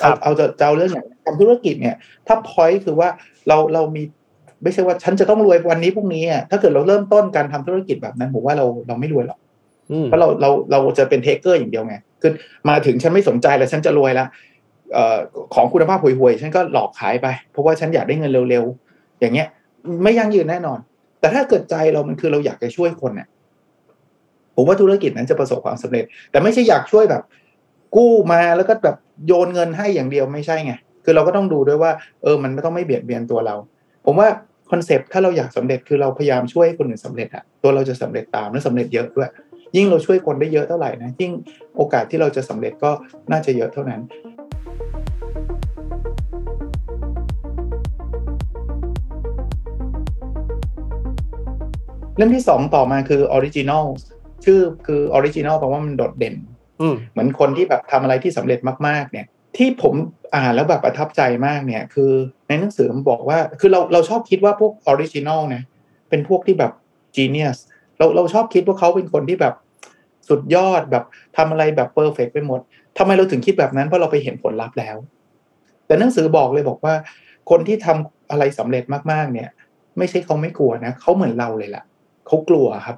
[0.00, 3.08] ครับเอาเอาจะจะเอาเรื่องอย่างทำธุรกิจเนี่ย ถ้า point คือว่า
[3.48, 4.02] เราเรามี
[4.62, 9.47] ไม่ใช่ว่าฉันจะต้องรวยวันนี้พรุ่งนี้อะถ้าเกิดเราเริ่มต้นการทำธุรกิจแบบนั้นผมว่าเราเราไม่รวยหรอกอืม
[10.04, 12.32] เพราะเราเราเราจะเป็น taker อย่างเดียวไงคือ
[12.68, 14.26] มาถึงฉันไม่สนใจแล้วฉันจะรวยละ
[14.92, 15.16] เอ่อ
[15.54, 19.46] ของคุณภาพห่วยๆฉันก็หลอกขายไป เพราะว่าฉันอยากได้เงินเร็วๆอย่างเงี้ย
[20.02, 20.78] ไม่ยั่งยืนแน่นอน
[21.20, 23.28] แต่ถ้าเกิดใจเรามันคือเราอยากจะช่วยคนเนี่ย
[24.56, 27.22] ผมว่าธุรกิจนั้นจะประสบความสำเร็จ แต่ไม่ใช่อยากช่วยแบบ
[27.96, 28.96] กู้มาแล้วก็แบบ
[29.26, 30.72] โยนเงินให้อย่างเดียวไม่ใช่ไง
[31.04, 33.54] คือเราก็ต้องดูด้วยว่า เออ มันไม่ต้องไม่เบียดเบียนตัวเรา
[34.04, 34.28] ผมว่า
[34.70, 39.28] คอนเซปต์ถ้าเราอยากสำเร็จคือเราพยายามช่วยคนอื่นสำเร็จอะตัวเราจะสำเร็จตามและสำเร็จเยอะด้วย
[39.76, 41.32] ยิ่งเราช่วยคนได้เยอะเท่าไหร่นะยิ่ง
[41.76, 42.90] โอกาสที่เราจะสำเร็จก็
[43.30, 44.00] น่าจะเยอะเท่านั้น
[52.16, 53.84] เล่มที่สองต่อมาคือ Originals
[54.44, 56.34] ชื่อคือ Originals แปลว่ามันโดดเด่น
[56.80, 59.26] อืมเหมือนคนที่แบบทำอะไรที่สำเร็จมากๆ เนี่ย
[59.56, 59.94] ที่ผม
[60.34, 62.12] อ่านแล้วแบบประทับใจมากเนี่ย คือ
[62.48, 65.62] ในหนังสือมันบอกว่าคือเราเราชอบคิดว่าพวก original เนี่ย
[66.08, 66.72] เป็นพวกที่แบบ
[67.16, 67.58] จีเนียส
[67.98, 69.54] เราเราชอบคิดว่าเขาเป็นคนที่แบบ
[70.28, 71.04] สุดยอดแบบ
[71.36, 72.60] ทำอะไรแบบเพอร์เฟกไปหมด
[72.98, 74.96] ทำไมเราถึงคิดแบบนั้นเพราะเราไปเห็นผลลัพธ์แล้ว
[75.86, 76.94] แต่หนังสือบอกเลยบอกว่า
[77.50, 79.48] คนที่ทำอะไรสำเร็จมากๆ เนี่ย
[79.98, 81.84] ไม่ใช่เขาไม่กลัวนะเขาเหมือนเราเลยล่ะ
[82.26, 82.96] เขากลัวครับ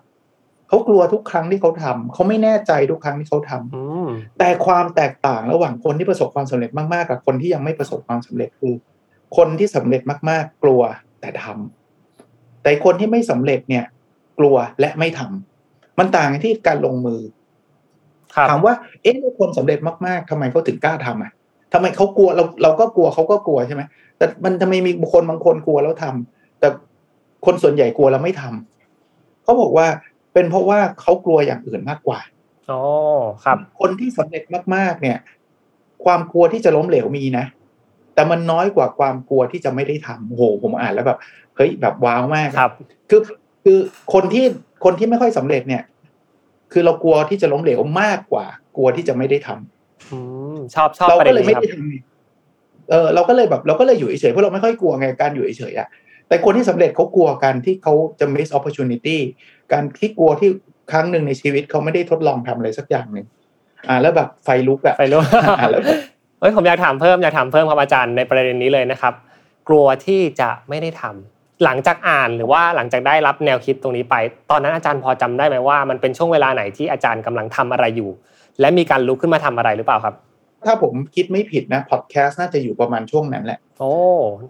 [0.69, 4.09] เขากลัวทุกครั้งที่เขาทำเขาไม่แน่ใจทุกครั้งที่เขาทำอืม
[4.39, 8.75] แต่ความแตกต่างระหว่างคนที่ประสบความสำเร็จมากๆ กับคนที่ยังไม่ประสบความสำเร็จคือ
[9.37, 10.83] คนที่สำเร็จมากๆ กลัว
[11.21, 13.85] แต่ทำแต่คนที่ไม่สำเร็จเนี่ย
[14.41, 17.21] กลัวและไม่ทำมันต่างกันที่การลงมือ
[18.37, 21.33] ครับถามว่าเอ๊ะแล้วคนสำเร็จมากๆทำไมเขาถึงกล้าทำอะ
[21.73, 23.83] ทำไมเขากลัวเราเราก็กลัวเขาก็กลัวใช่ไหม
[24.17, 26.69] แต่มันทำไมมีบุคคลบางคนกลัวแล้วทำแต่
[27.47, 29.87] คนส่วนใหญ่กลัวแล้วไม่ทำเขาบอกว่า
[30.33, 32.21] เป็นเพราะว่าเขากลัวอย่างอื่นมากกว่า
[32.71, 32.81] อ๋อ
[33.45, 34.43] ครับ คนที่สำเร็จ
[34.75, 35.19] มากๆ เนี่ย
[36.05, 37.47] ความกลัวที่จะล้มเหลวมีนะ
[38.15, 41.19] แต่มันน้อยกว่าความกลัวที่จะไม่ได้ทำโอ้โหผมอ่านแล้วแบบ
[41.57, 42.73] เฮ้ยแบบว้าวมากครับ
[43.11, 43.21] คือ
[43.65, 43.79] คือ
[44.13, 44.45] คนที่
[44.85, 45.83] คนที่ไม่ค่อยสำเร็จเนี่ย
[46.73, 48.47] คือเรากลัวที่จะล้มเหลวมากกว่า
[48.77, 50.19] กลัวที่จะไม่ได้ทำอื
[50.57, 55.89] มชอบชอบเราประก็เด็นเลยนี้ไม่ครับได้ทำเออเราก็เลยแบบเราก็เลยอยู่เฉยๆเพราะเราไม่ค่อยกลัวไงการอยู่เฉยๆอะ
[56.29, 59.19] แต่คนที่สำเร็จเขากลัวกันที่เขาจะ miss opportunity
[59.73, 60.51] การที่กลัวที่
[60.93, 63.27] ครั้งหนึ่งในชีวิตเขาไม่ได้ทดลองทำอะไรสักอย่างหนึ่ง
[63.89, 65.21] อ่า แล้วแบบไฟลุกอะไปรู้
[65.61, 65.99] อ่าแล้วแบบ
[66.41, 69.15] เฮ้ยผมอยากถามเพิ่มอยากถามเพิ่มครับอาจารย์ในประเด็นนี้เลยนะครับ
[69.69, 74.15] กลัวที่จะไม่ได้ทำ หลังจากอ่านหรือว่าหลังจากได้รับแนวคิดตรงนี้ไป
[74.51, 78.11] ตอนนั้นอาจารย์พอจำได้ไหมว่ามันเป็นช่วงเวลาไหนที่อาจารย์กำลังทำอะไรอยู่
[78.61, 80.15] และมีการลุกขึ้นมาทำอะไรหรือเปล่าครับ
[80.67, 83.93] ถ้าผมคิดไม่ผิดนะพอดแคสต์น่าจะอยู่ประมาณช่วงนั้นแหละโอ้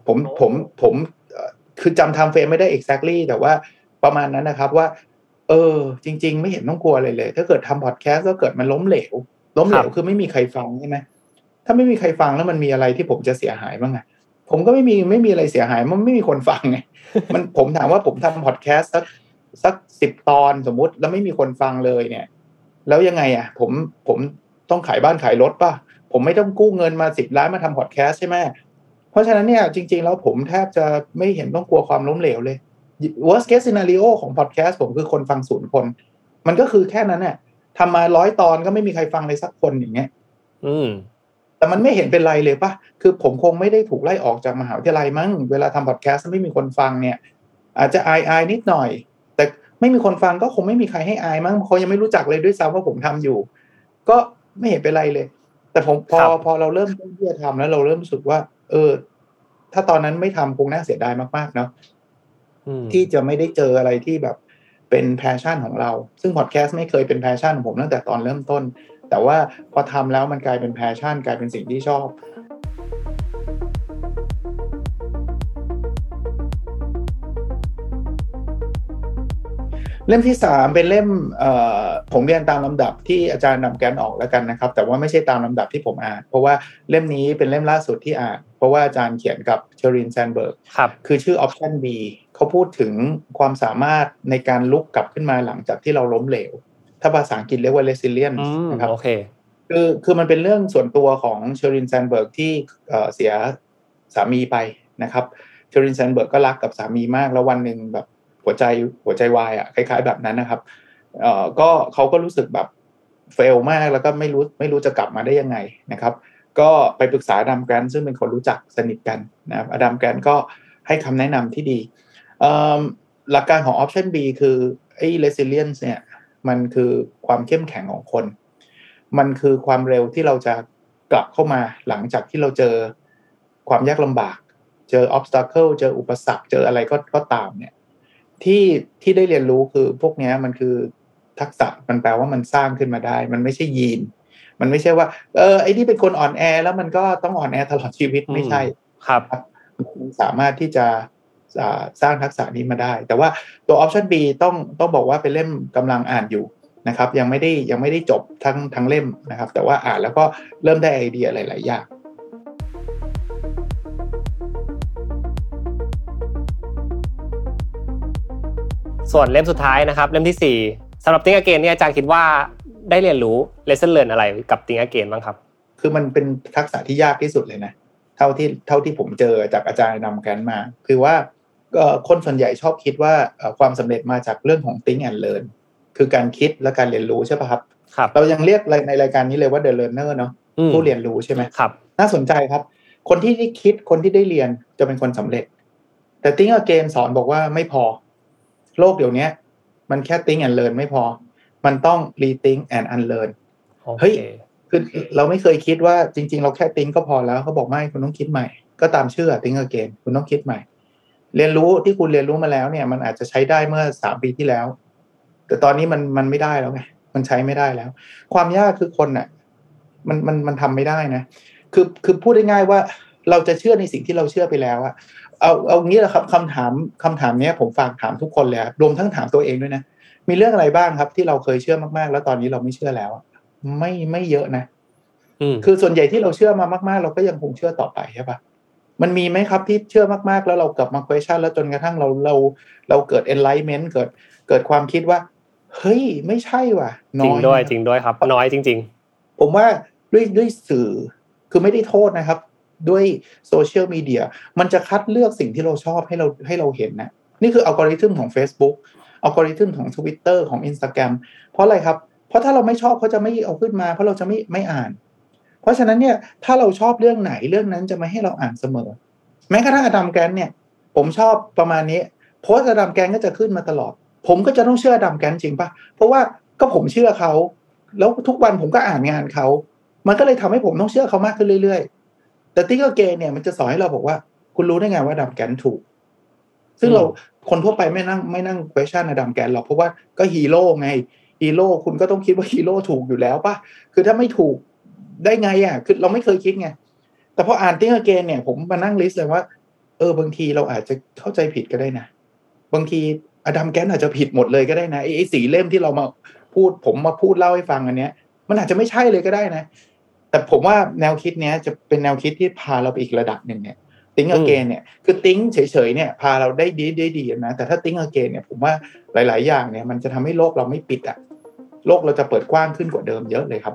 [0.07, 0.95] ผมผมผม
[1.31, 3.53] เอ่อคือจำ timeframe ไม่ได้ exactly แต่ว่า
[4.05, 4.87] ประมาณนั้นนะครับว่า
[5.49, 9.15] เออ จริง ๆ ไม่เห็นต้องกลัวอะไรเลย ถ้าเกิดทำพอดแคสต์แล้วเกิดมันล้มเหลว
[9.59, 10.97] ล้มเหลวคือไม่มีใครฟังใช่ไหม
[11.67, 14.05] ถ้าไม่มีใครฟังแล้วมันมีอะไรที่ผมจะเสียหายบ้างอะ
[14.51, 16.79] ผมก็ไม่มีไม่มีอะไรเสียหาย มันไม่มีคนฟังไง
[17.35, 19.05] มันผมถามว่าผมทำพอดแคสต์สัก
[19.65, 22.27] สักสิบตอนสมมุติแล้วไม่มีคนฟังเลยเนี่ย
[22.89, 23.71] แล้วยังไงอะ ผม
[24.09, 24.19] ผม
[24.71, 25.73] ต้องขายบ้านขายรถป่ะ
[26.13, 28.37] ผมไม่ต้องกู้เงินมาสิบล้านมาทำพอดแคสต์ใช่ไหม
[29.11, 30.85] เพราะฉะนั้นเนี่ยจริง ๆ แล้วผมแทบจะ
[31.19, 32.57] ไม่เห็นต้องกลัวความล้มเหลวเลย
[33.27, 35.85] worst case scenario ของพอดแคสต์ผมคือคนฟังศูนย์คน
[36.47, 37.37] มันก็คือแค่นั้นเนี่ย
[37.79, 40.09] ทำมาร้อยตอนก็ไม่มีใครฟังเลยสักคนอย่างเงี้ย
[40.67, 40.89] อืม
[41.61, 42.71] แต่มันไม่เห็นเป็นไรเลยปะ
[43.03, 47.17] คือผมคงไม่ได้ถูกไล่ออกจากมหาวิทยาลัยมั้ง เวลาทำพอดแคสต์ไม่มีคนฟังเนี่ย
[47.79, 48.91] อาจจะอายอายนิดหน่อย
[49.37, 49.45] แต่
[49.81, 53.39] ไม่มีคนฟังก็คงไม่มีใครให้อายมั้งเขายังไม่รู้จักเลยด้วยซ้ำว่าผมทำอยู่
[54.09, 54.17] ก็
[54.59, 55.27] ไม่เห็นเป็นไรเลย
[55.73, 58.39] แต่ผมพอครับพอเราเริ่มที่จะทำแล้วเราเริ่มรู้สึกว่า
[58.71, 58.91] เออ
[59.73, 61.69] ถ้าตอนนั้นไม่ทำคงน่าเสียดายมากๆเนาะ
[62.67, 64.37] อืมที่จะไม่ได้เจออะไรที่แบบ
[64.91, 65.91] เป็น passion ของเรา
[66.23, 68.63] ซึ่งพอดแคสต์ไม่เคยเป็น passion ของผมตั้งแต่ตอนเริ่มต้น
[69.11, 69.37] แต่ว่า
[69.73, 72.09] พอทำแล้วมันกลายเป็น passion กลายเป็นสิ่งที่ชอบ
[80.09, 81.53] เล่มที่สามเป็นเล่มเอ่
[81.85, 86.55] อผมเรียงตามลำดับที่อาจารย์ Adam Grant ออกแล้วกันนะครับ แต่ว่าไม่ใช่ตามลำดับที่ผมอ่าน เพราะว่า
[86.91, 91.87] เล่มนี้เป็นเล่มล่าสุดที่อ่าน เพราะว่าอาจารย์เขียนกับ Sheryl Sandberg ครับคือชื่อ Option B
[92.35, 92.93] เขาพูดถึง
[93.39, 96.53] ความสามารถในการลุกกลับขึ้นมาหลังจากที่เราล้มเหลว
[97.03, 99.09] ถ้าภาษาอังกฤษเรียกว่า resilience อืมนะครับโอเค
[99.69, 102.53] คือคือมันเป็นเรื่องส่วนตัวของ Sheryl Sandberg ที่
[102.89, 103.33] เอ่อเสีย
[104.15, 104.57] สามีไป
[105.03, 105.25] นะครับ
[105.69, 108.07] Sheryl Sandberg ก็รักกับสามีมากแล้ววันหนึ่งแบบ
[108.45, 108.65] หัวใจ
[109.05, 110.61] หัวใจวายอะคล้ายๆแบบนั้นนะครับ
[111.21, 112.69] เอ่อก็เขาก็รู้สึกแบบ
[113.35, 115.57] fail มากแล้วก็ไม่รู้ไม่รู้จะกลับมาได้ยังไง
[115.93, 116.15] นะครับ
[116.61, 119.19] ก็ไปปรึกษา Adam Grant ซึ่งเป็นคนรู้จักสนิทกัน
[119.51, 120.37] นะครับ Adam Grant ก็
[120.87, 121.79] ให้คำแนะนำที่ดี
[122.41, 122.81] เอิ่ม
[123.33, 124.57] หลักการของ Option B คือ
[124.97, 126.01] ไอ้ resilience เนี่ย
[126.49, 126.91] มันคือ
[127.27, 128.25] ความเข้มแข็งของคน
[129.19, 130.55] มันคือความเร็วที่เราจะ
[131.13, 132.75] กลับเข้ามาหลังจากที่เราเจอ
[133.69, 134.39] ความยากลำบาก
[134.91, 137.75] เจอ obstacle เจออุปสรรค เจออะไรก็ก็ตามเนี่ย
[138.45, 138.63] ที่
[139.03, 140.75] ที่ได้เรียนรู้คือพวกเนี้ยมันคือ
[141.41, 144.01] ทักษะมันแปลว่ามันสร้างขึ้นมาได้ มันไม่ใช่ยีน
[144.61, 148.61] มันไม่ใช่ว่า เออไอ้นี่เป็นคนอ่อนแอ แล้วมันก็ต้องอ่อนแอตลอดชีวิตไม่ใช่
[149.07, 149.23] ครับ
[149.77, 151.05] มันสามารถที่จะอ่า
[152.03, 153.29] สร้างทักษะนี้มาได้ แต่ว่า
[153.69, 156.45] ตัว option B ต้องต้องบอกว่าเป็นเล่มกำลังอ่านอยู่
[156.89, 160.25] นะครับ ยังไม่ได้ยังไม่ได้จบทั้งทั้งเล่มนะครับ แต่ว่าอ่านแล้วก็
[160.65, 161.85] เริ่มได้ไอเดียหลาย ๆ อย่าง
[169.13, 170.59] ส่วนเล่มสุดท้ายนะครับ เล่มที่สี่
[171.05, 172.23] สำหรับติ้งอเกนเนี่ยอาจารย์คิดว่า
[172.91, 173.37] ได้เรียนรู้
[173.69, 175.37] lesson learn อะไรกับติ้งอเกนบ้างครับ
[175.81, 177.73] คือมันเป็นทักษะที่ยากที่สุดเลยนะ
[178.17, 181.40] เท่าที่เท่าที่ผมเจอจากอาจารย์นำแกนมา คือว่าเอ่อ
[182.09, 185.45] คนส่วนใหญ่ชอบคิดว่าเอ่อความสำเร็จมาจากเรื่องของ think and learn
[185.97, 187.61] คือการคิดและการเรียนรู้ใช่ปะครับ
[187.97, 192.63] ครับ เรายังเรียกในรายการนี้เลยว่า the learner เนาะอืมผู้เรียนรู้ใช่ไหมครับ น่าสนใจครับ
[193.09, 195.45] คนที่ได้คิดคนที่ได้เรียนจะเป็นคนสำเร็จ
[196.21, 197.85] แต่ think again สอนบอกว่าไม่พอ
[198.79, 199.27] โลกเดี๋ยวนี้
[199.91, 201.03] มันแค่ think and learn ไม่พอ
[201.65, 203.31] มันต้อง rethink and unlearn
[203.83, 204.11] โอเฮ้
[204.69, 208.47] เคยคือเราไม่เคยคิดว่าจริง ๆ เราแค่ think ก็พอแล้วเขาบอกไม่คุณต้องคิดใหม่
[208.81, 210.59] ก็ตามชื่อ think again คุณต้องคิดใหม่
[211.37, 214.67] เรียนรู้ที่คุณเรียนรู้มาแล้วเนี่ย มันอาจจะใช้ได้เมื่อสามปีที่แล้ว
[215.47, 216.81] แต่ตอนนี้มันมันไม่ได้แล้วไง
[217.15, 217.91] มันใช้ไม่ได้แล้ว
[218.35, 219.27] ความยากคือคนน่ะ
[220.09, 221.23] มันมันมันทำไม่ได้นะ
[221.75, 222.79] คือคือพูดได้ง่ายๆว่า
[223.31, 224.95] เราจะเชื่อในสิ่งที่เราเชื่อไปแล้วอะ
[225.41, 226.73] เอาเอางี้แหละครับคำถาม
[227.05, 229.83] คำถามเนี้ยผมฝากถามทุกคนเลยครับรวมทั้งถามตัวเองด้วยนะ
[230.29, 233.25] มีเรื่องอะไรบ้างครับ ที่เราเคยเชื่อมากๆ แล้วตอนนี้เราไม่เชื่อแล้วอะ
[233.79, 234.65] ไม่ไม่เยอะนะ
[235.41, 238.39] อืมคือส่วนใหญ่ที่เราเชื่อมามาก ๆ เราก็ยังคงเชื่อต่อไปใช่ปะ
[239.03, 242.35] มันมีไหมครับที่เชื่อมากๆ แล้วเรากลับมา question แล้วจนกระทั่งเราเรา
[242.89, 244.09] เราเกิด enlightenment เกิด
[244.49, 245.19] เกิดความคิดว่า
[245.79, 248.79] เฮ้ยไม่ใช่ว่ะจน้ริงอยด้วยนะจริงด้วยครับ น้อยจริง
[249.41, 249.67] ผมว่า
[250.13, 250.89] ด้วยด้วยสื่อ
[251.51, 252.39] คือไม่ได้โทษนะครับ
[252.91, 253.05] ด้วย
[253.49, 254.23] โซเชียลมีเดีย
[254.59, 257.11] มันจะคัดเลือกสิ่งที่เราชอบให้เราให้เราเห็นนะ
[257.43, 258.75] นี่คืออัลกอริทึมของ Facebook
[259.25, 261.13] อัลกอริทึมของ Twitter ของ Instagram
[261.53, 261.97] เพราะอะไรครับ
[262.29, 264.91] เพราะถ้าเราไม่ชอบเขาจะไม่เอาขึ้นมา เพราะเราจะไม่ไม่อ่าน
[265.63, 268.89] เพราะฉะนั้นเนี่ยถ้าเราชอบเรื่องไหนเรื่องนั้นจะมาให้เราอ่านเสมอ
[269.51, 270.51] แม้กระทั่งอดัมแกนเนี่ย
[270.97, 272.01] ผมชอบประมาณนี้
[272.43, 273.93] โพสอดัมแกนก็จะขึ้นมาตลอด
[274.29, 276.21] ผมก็จะต้องเชื่ออดัมแกนจริงปะเพราะว่า
[276.61, 277.33] ก็ผมเชื่อเขา
[277.99, 279.47] แล้วทุกวันผมก็อ่านงานเขา
[280.09, 284.17] มันก็เลยทำให้ผมต้องเชื่อเขามากขึ้นเรื่อยๆ แต่ติ๊กเกอร์เนี่ยมันจะสอนให้เราบอกว่า
[284.57, 285.81] คุณรู้ได้ไงว่าดัมแกนถูก
[286.81, 287.03] ซึ่งเรา
[287.51, 290.89] คนทั่วไปไม่นั่งไม่นั่ง question อดัมแกนหรอกเพราะว่าก็ฮีโร่ไง
[291.43, 293.55] ฮีโร่คุณก็ต้องคิดว่าฮีโร่ถูกอยู่แล้วปะ
[293.95, 294.57] คือถ้าไม่ถูก
[295.25, 296.69] ได้ไงอะ คือเราไม่เคยคิดไง
[297.35, 299.43] แต่พออ่าน Think Again เนี่ย ผมมานั่ง list เลยว่า
[299.99, 302.07] เออบางทีเราอาจจะเข้าใจผิดก็ได้นะ
[302.75, 303.01] บางที
[303.47, 306.05] Adam Grant อาจจะผิดหมดเลยก็ได้นะไอ้สี่เล่มที่เรามา
[306.55, 308.13] พูดผมมาพูดเล่าให้ฟังอันเนี้ย
[308.49, 309.65] มันอาจจะไม่ใช่เลยก็ได้นะ
[310.31, 313.77] แต่ผมว่าแนวคิดเนี้ยจะเป็นแนวคิดที่พาเราไปอีกระดับหนึ่งเนี่ย
[314.17, 318.73] think again เนี่ยคือ think เฉยๆเนี่ยพาเราได้ดีได้ดีนะแต่ถ้า think again เนี่ยผมว่า
[319.15, 321.17] หลาย ๆ อย่างเนี่ยมันจะทำให้โลกเราไม่ปิดอะ
[321.87, 323.75] โลกเราจะเปิดกว้างขึ้นกว่าเดิมเยอะเลยครับ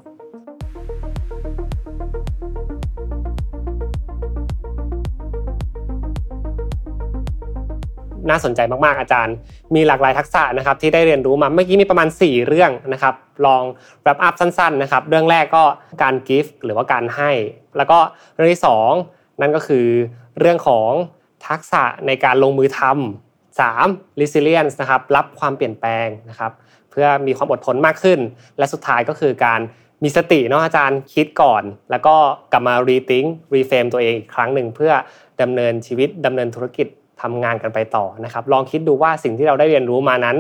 [8.30, 9.36] น่าสนใจมากๆอาจารย์
[9.76, 13.64] มีหลากหลายทักษะนะครับที่ได้เรียนรู้มาเมื่อกี้มีประมาณ 4 เรื่องนะครับลอง
[14.04, 15.64] wrap up สั้นๆนะครับเรื่องแรกก็
[16.04, 17.32] การ give หรือว่าการให้
[17.78, 17.98] แล้วก็
[18.36, 18.64] เรื่องที่
[19.02, 19.86] 2 นั่นก็คือ
[20.40, 20.92] เรื่องของ
[21.48, 24.20] ทักษะในการลงมือทำ 3.
[24.22, 26.52] resilience นะครับรับความเปลี่ยนแปลงนะครับ
[26.92, 28.20] เพื่อมีความอดทนมากขึ้น
[28.58, 29.62] และสุดท้ายก็คือการ
[30.04, 32.16] มีสติเนาะอาจารย์คิดก่อน แล้วก็
[32.52, 34.92] กลับมา rethink reframe ตัวเองอีกครั้งหนึ่งเพื่อ
[35.42, 36.88] ดำเนินชีวิตดำเนินธุรกิจ
[37.22, 40.38] ทำงานกันไปต่อนะครับ ลองคิดดูว่าสิ่งที่เราได้เรียนรู้มานั้น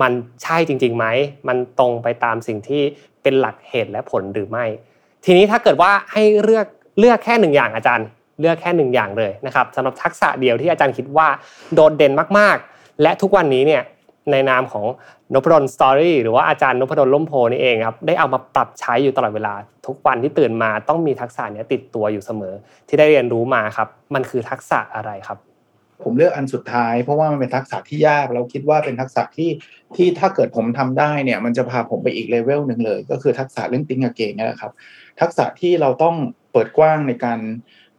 [0.00, 0.12] มัน
[0.42, 1.06] ใช่จริงๆไหม
[1.48, 2.82] มันตรงไปตามสิ่งที่
[3.22, 4.64] เป็นหลักเหตุและผลหรือไม่
[5.24, 6.66] ทีนี้ถ้าเกิดว่าให้เลือก
[6.98, 8.06] เลือกแค่หนึ่งอย่างอาจารย์
[8.40, 11.28] เลือกแค่หนึ่งอย่างเลยนะครับสำหรับทักษะเดียวที่อาจารย์คิดว่า
[11.74, 13.82] โดดเด่นมากๆ และทุกวันนี้เนี่ย
[14.32, 14.84] ในนามของ
[15.34, 19.54] นพดลสตอรี่หรือว่าอาจารย์นพดลล่มโพนี่เองครับได้เอามาปรับใช้อยู่ตลอดเวลา
[19.86, 22.54] ทุกวันที่ตื่นมาต้องมีทักษะนี้ติดตัวอยู่เสมอ
[22.88, 25.38] ที่ได้เรียนรู้มาครับ มันคือทักษะอะไรครับ
[26.02, 29.50] ผมเลือกอันสุดท้าย เพราะว่ามันเป็นทักษะที่ยาก เราคิดว่าเป็นทักษะที่
[29.96, 34.72] ที่ถ้าเกิดผมทำได้เนี่ยมันจะพาผมไปอีกเลเวลหนึ่งเลย ก็คือทักษะเรื่องติ้งเกงนี่แหละครับ
[35.20, 36.16] ทักษะที่เราต้อง
[36.52, 37.40] เปิดกว้างในการ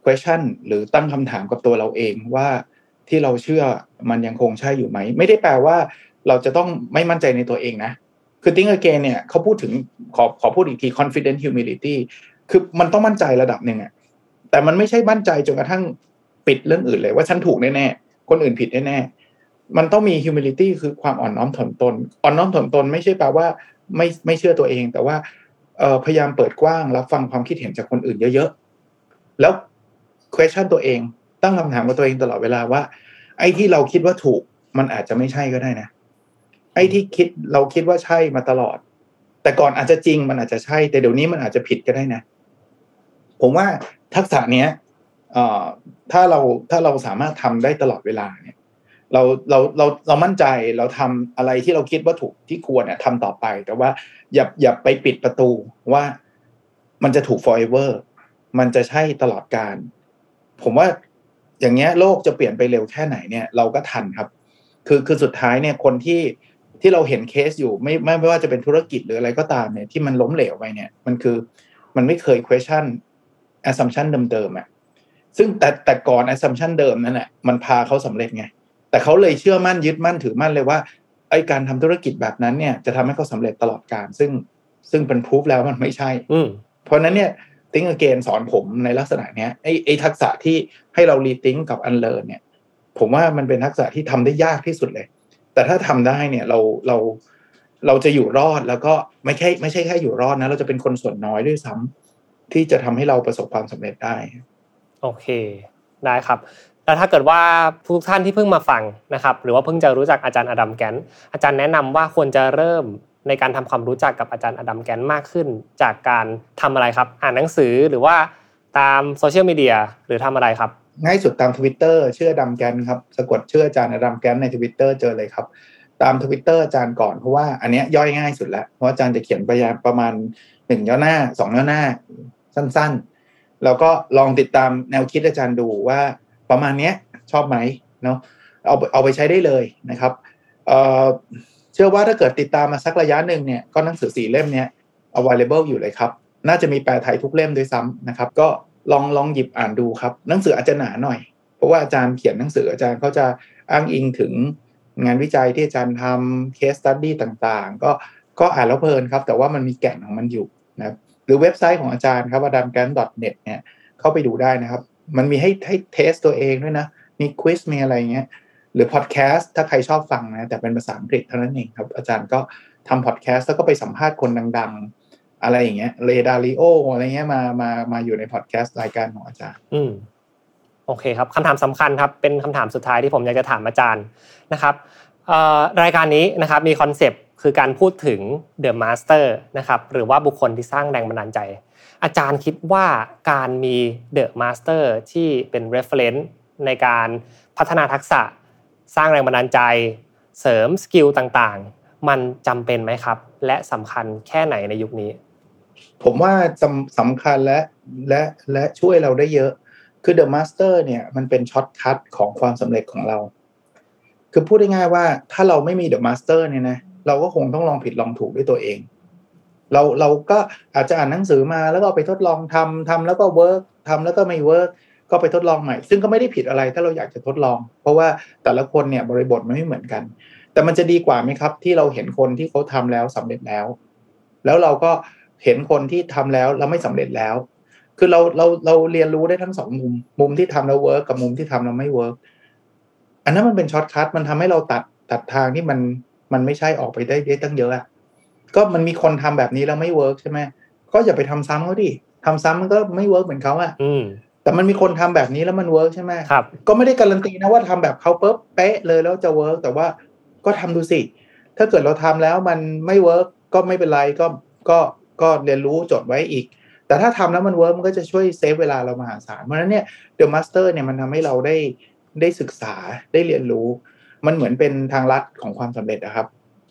[0.04, 2.48] question หรือตั้งคำถามกับตัวเราเองว่า
[3.08, 3.64] ที่เราเชื่อ
[4.10, 5.76] มันยังคงใช่อยู่ไหม ไม่ได้แปลว่า
[6.28, 7.92] เราจะต้องไม่มั่นใจในตัวเองนะ
[8.42, 9.72] คือ think again เนี่ยเขาพูดถึง
[10.16, 11.94] ขอขอพูดอีกที confident humility
[12.50, 13.92] คือมันต้องมั่นใจระดับหนึ่งอะ
[14.50, 15.82] แต่มันไม่ใช่มั่นใจจนกระทั่ง
[16.48, 23.46] ปิดเรื่องอื่นเลยว่าฉันถูกแน่ๆคนอื่นผิดแน่ๆมันต้องมี humility คือความอ่อนน้อมถ่อมตน อ่อนน้อมถ่อมตน ไม่ใช่แปลว่า
[23.96, 25.16] ไม่ไม่เชื่อตัวเอง แต่ว่า
[26.04, 29.52] พยายามเปิดกว้างรับฟังความคิดเห็นจากคนอื่นเยอะๆ แล้ว
[30.34, 31.00] question ตัวเอง
[31.42, 32.82] ตั้งคำถามกับตัวเองตลอดเวลาว่า
[33.38, 34.42] ไอ้ที่เราคิดว่าถูก
[34.78, 35.88] มันอาจจะไม่ใช่ก็ได้นะ
[36.74, 38.78] ไอ้ที่คิดเราคิดว่าใช่มาตลอด
[39.42, 42.20] แต่ก่อนอาจจะจริงมันอาจจะใช่ แต่เดี๋ยวนี้มันอาจจะผิดก็ได้นะ
[43.40, 43.66] ผมว่า
[44.14, 44.68] ทักษะเนี้ย
[46.12, 48.56] ถ้าเราถ้าเราสามารถทำได้ตลอดเวลาเนี่ย
[49.12, 50.44] เราเราเราเรามั่นใจ
[50.78, 53.90] เราทำอะไรที่เราคิดว่าถูกที่ควรเนี่ยทำต่อไป แต่ว่า
[54.34, 55.50] อย่าอย่าไปปิดประตู
[55.92, 56.02] ว่า
[57.04, 57.90] มันจะถูก forever
[58.58, 59.76] มันจะใช่ตลอดการ
[60.62, 60.86] ผมว่า
[61.60, 64.28] อย่างเงี้ยโลกจะเปลี่ยนไปเร็วแค่ไหนเนี่ยเราก็ทันครับ
[64.88, 66.20] คือคือสุดท้ายเนี่ยคนที่
[66.80, 71.36] ที่เราเห็นเคสอยู่ไม่ไม่ไม่ว่าจะเป็นธุรกิจหรืออะไรก็ตามเนี่ยที่มันล้มเหลวไปเนี่ย มันคือ
[71.96, 72.84] มันไม่เคย question
[73.70, 74.66] assumption เดิมๆอะ
[75.38, 78.44] ซึ่งแต่แต่ก่อน assumption เดิมนั่นแหละมันพาเขาสำเร็จไง
[78.90, 80.78] แต่เขาเลยเชื่อมั่นยึดมั่นถือมั่นเลยว่า
[81.30, 84.30] ไอ้การทำธุรกิจแบบนั้นเนี่ยจะทำให้เขาสำเร็จตลอดกาล ซึ่ง
[84.90, 86.38] ซึ่งเป็นพิสูจน์แล้วมันไม่ใช่ อืม
[86.84, 87.30] เพราะนั้นเนี่ย
[87.72, 90.56] Think Again สอนผมในลักษณะเนี้ยไอ้ไอ้ทักษะที่
[90.94, 92.42] ให้เรา rethink กับ unlearn เนี่ย
[92.98, 95.06] ผมว่ามันเป็นทักษะที่ทำได้ยากที่สุดเลย
[95.54, 96.96] แต่ถ้าทำได้เนี่ยเราเรา
[97.86, 104.16] เราจะอยู่รอดแล้วก็ไม่ใช่ไม่ใช่แค่อยู่รอดนะ เราจะเป็นคนส่วนน้อยด้วยซ้ำที่จะทำให้เราประสบความสำเร็จได้
[105.02, 105.26] โอเค
[106.04, 106.38] ได้ครับ
[106.84, 107.40] แล้วถ้าเกิดว่า
[107.86, 108.82] ทุกท่านที่เพิ่งมาฟัง
[109.14, 110.94] นะครับ หรือว่าเพิ่งจะรู้จักอาจารย์ Adam Grant
[111.32, 112.84] อาจารย์แนะนำว่าควรจะเริ่ม
[113.28, 115.48] ในการทำความรู้จักกับอาจารย์ Adam Grant มากขึ้น
[115.82, 116.26] จากการ
[116.60, 118.16] ทำอะไรครับ อ่านหนังสือหรือว่า
[118.78, 120.70] ตามโซเชียลมีเดียหรือทำอะไรครับ
[121.04, 125.46] ง่ายสุดตามทวิตเตอร์ชื่อ Adam Grant ครับสะกดชื่ออาจารย์ Adam Grant ในทวิตเตอร์เจอเลยครับ
[126.02, 129.50] ตามทวิตเตอร์อาจารย์ก่อนเพราะว่าอันนี้ย่อยง่ายสุดแล้วเพราะอาจารย์จะเขียนไป
[129.86, 130.12] ประมาณ
[130.68, 131.82] หนึ่งย่อหน้าสองย่อหน้า
[132.54, 132.92] สั้น
[133.64, 136.00] เราก็ลองติดตามแนวคิดอาจารย์ดูว่า
[136.50, 136.90] ประมาณนี้
[137.32, 137.56] ชอบไหม
[138.02, 138.18] เนาะ
[138.66, 140.12] เอาเอาไปใช้ได้เลยนะครับ
[140.66, 144.66] เเชื่อว่าถ้าเกิดติดตามมาสักระยะหนึ่งเนี่ยก็หนังสือสี่เล่มเนี้ย
[145.18, 146.10] available อยู่เลยครับ
[146.48, 148.48] น่าจะมีแปลไทยทุกเล่มด้วยซ้ำนะครับ ก็
[148.92, 151.18] ลองลองหยิบอ่านดูครับ หนังสืออาจจะหนาหน่อย
[151.56, 153.26] เพราะว่าอาจารย์เขียนหนังสืออาจารย์เขาจะ
[153.70, 154.32] อ้างอิงถึง
[155.04, 157.90] งานวิจัยที่อาจารย์ทำ case study ต่างๆ ก็
[158.40, 160.46] ก็อ่านแล้วเพลินครับ แต่ว่ามันมีแก่นของมันอยู่
[160.78, 160.96] นะครับ
[161.28, 163.60] หรือเว็บไซต์ของอาจารย์ครับ adamgrant.net เนี่ย
[164.00, 164.82] เข้าไปดูได้นะครับ
[165.16, 166.86] มันมีให้ให้ test ตัวเองด้วยนะ
[167.20, 168.26] มี quiz มีอะไรเงี้ย
[168.74, 172.38] หรือพอดแคสต์ถ้าใครชอบฟังนะแต่เป็นภาษาอังกฤษเท่านั้นเองครับ อาจารย์ก็
[172.88, 176.62] ทำพอดแคสต์แล้วก็ไปสัมภาษณ์คนดังๆ อะไรอย่างเงี้ย Ray Dalio
[176.92, 179.90] อะไรเงี้ยมามามาอยู่ในพอดแคสต์รายการของอาจารย์ อืม
[180.86, 184.04] โอเคครับคำถามสำคัญครับเป็นคำถามสุดท้ายที่ผมอยากจะถามอาจารย์
[184.52, 184.74] นะครับ
[185.82, 188.20] รายการนี้นะครับมีคอนเซปต์ คือการพูดถึง
[188.60, 191.40] The Master นะครับหรือว่าบุคคลที่สร้างแรงบันดาลใจ
[192.02, 192.86] อาจารย์คิดว่า
[193.30, 193.76] การมี
[194.12, 196.22] The Master ที่เป็น reference
[196.66, 197.08] ในการ
[197.58, 198.20] พัฒนาทักษะ
[198.96, 199.60] สร้างแรงบันดาลใจ
[200.40, 205.10] เสริม skill ต่างๆ มันจำเป็นไหมครับ และสำคัญแค่ไหนในยุคนี้
[206.02, 206.32] ผมว่า
[206.98, 207.60] สำคัญและ
[208.08, 208.22] และ
[208.52, 209.50] และช่วยเราได้เยอะ
[210.04, 213.18] คือ The Master เนี่ยมันเป็น shortcut ของความสำเร็จของเรา
[214.32, 218.78] คือพูดได้ง่ายว่าถ้าเราไม่มี The Master เนี่ยนะ เราก็คงต้องลองผิดลองถูกด้วยตัวเอง
[219.72, 220.38] เราเราก็
[220.74, 224.68] อาจจะอ่านหนังสือมาแล้วก็ไปทดลองทำทำแล้วก็ work ทำแล้วก็ไม่ work
[225.10, 228.08] ก็ไปทดลองใหม่ ซึ่งก็ไม่ได้ผิดอะไรถ้าเราอยากจะทดลอง เพราะว่า
[228.44, 230.02] แต่ละคนเนี่ยบริบทมันไม่เหมือนกัน
[230.52, 233.66] แต่มันจะดีกว่าไหมครับ ที่เราเห็นคนที่เขาทำแล้วสำเร็จแล้ว
[234.44, 234.90] แล้วเราก็
[235.44, 237.34] เห็นคนที่ทำแล้วแล้วไม่สำเร็จแล้ว
[237.98, 242.14] คือเราเราเราเรียนรู้ได้ทั้งสองมุม มุมที่ทำแล้ว work กับมุมที่ทำแล้วไม่ work
[243.24, 245.78] อันนั้นมันเป็น shortcut มันทำให้เราตัดตัดทางที่มัน
[246.32, 247.84] มันไม่ใช่ออกไปได้ได้ตั้งเยอะอะ
[248.54, 250.38] ก็มันมีคนทำแบบนี้แล้วไม่ work ใช่ไหม
[250.92, 251.90] ก็อย่าไปทำซ้ำเขาดิ
[252.24, 254.02] ทำซ้ำมันก็ไม่ work เหมือนเขาอะอืม
[254.42, 259.86] แต่มันมีคนทำแบบนี้แล้วมัน work ใช่ไหมครับก็ไม่ได้การันตีนะว่าทำแบบเขาปุ๊บเป๊ะเลยแล้วจะ work แต่ว่า
[260.44, 261.00] ก็ทำดูสิ
[261.56, 264.26] ถ้าเกิดเราทำแล้วมันไม่ work ก็ไม่เป็นไรก็
[264.70, 264.78] ก็
[265.22, 266.44] ก็เรียนรู้จดไว้อีก
[266.86, 269.84] แต่ถ้าทำแล้วมัน work มันก็จะช่วย save เวลาเรามหาศาลเพราะฉะนั้นเนี่ย
[270.16, 271.56] The Master เนี่ยมันทำให้เราได้
[272.20, 272.74] ได้ศึกษา
[273.12, 273.68] ได้เรียนรู้
[274.26, 276.26] มันเหมือนเป็นทางลัดของความสำเร็จนะครับ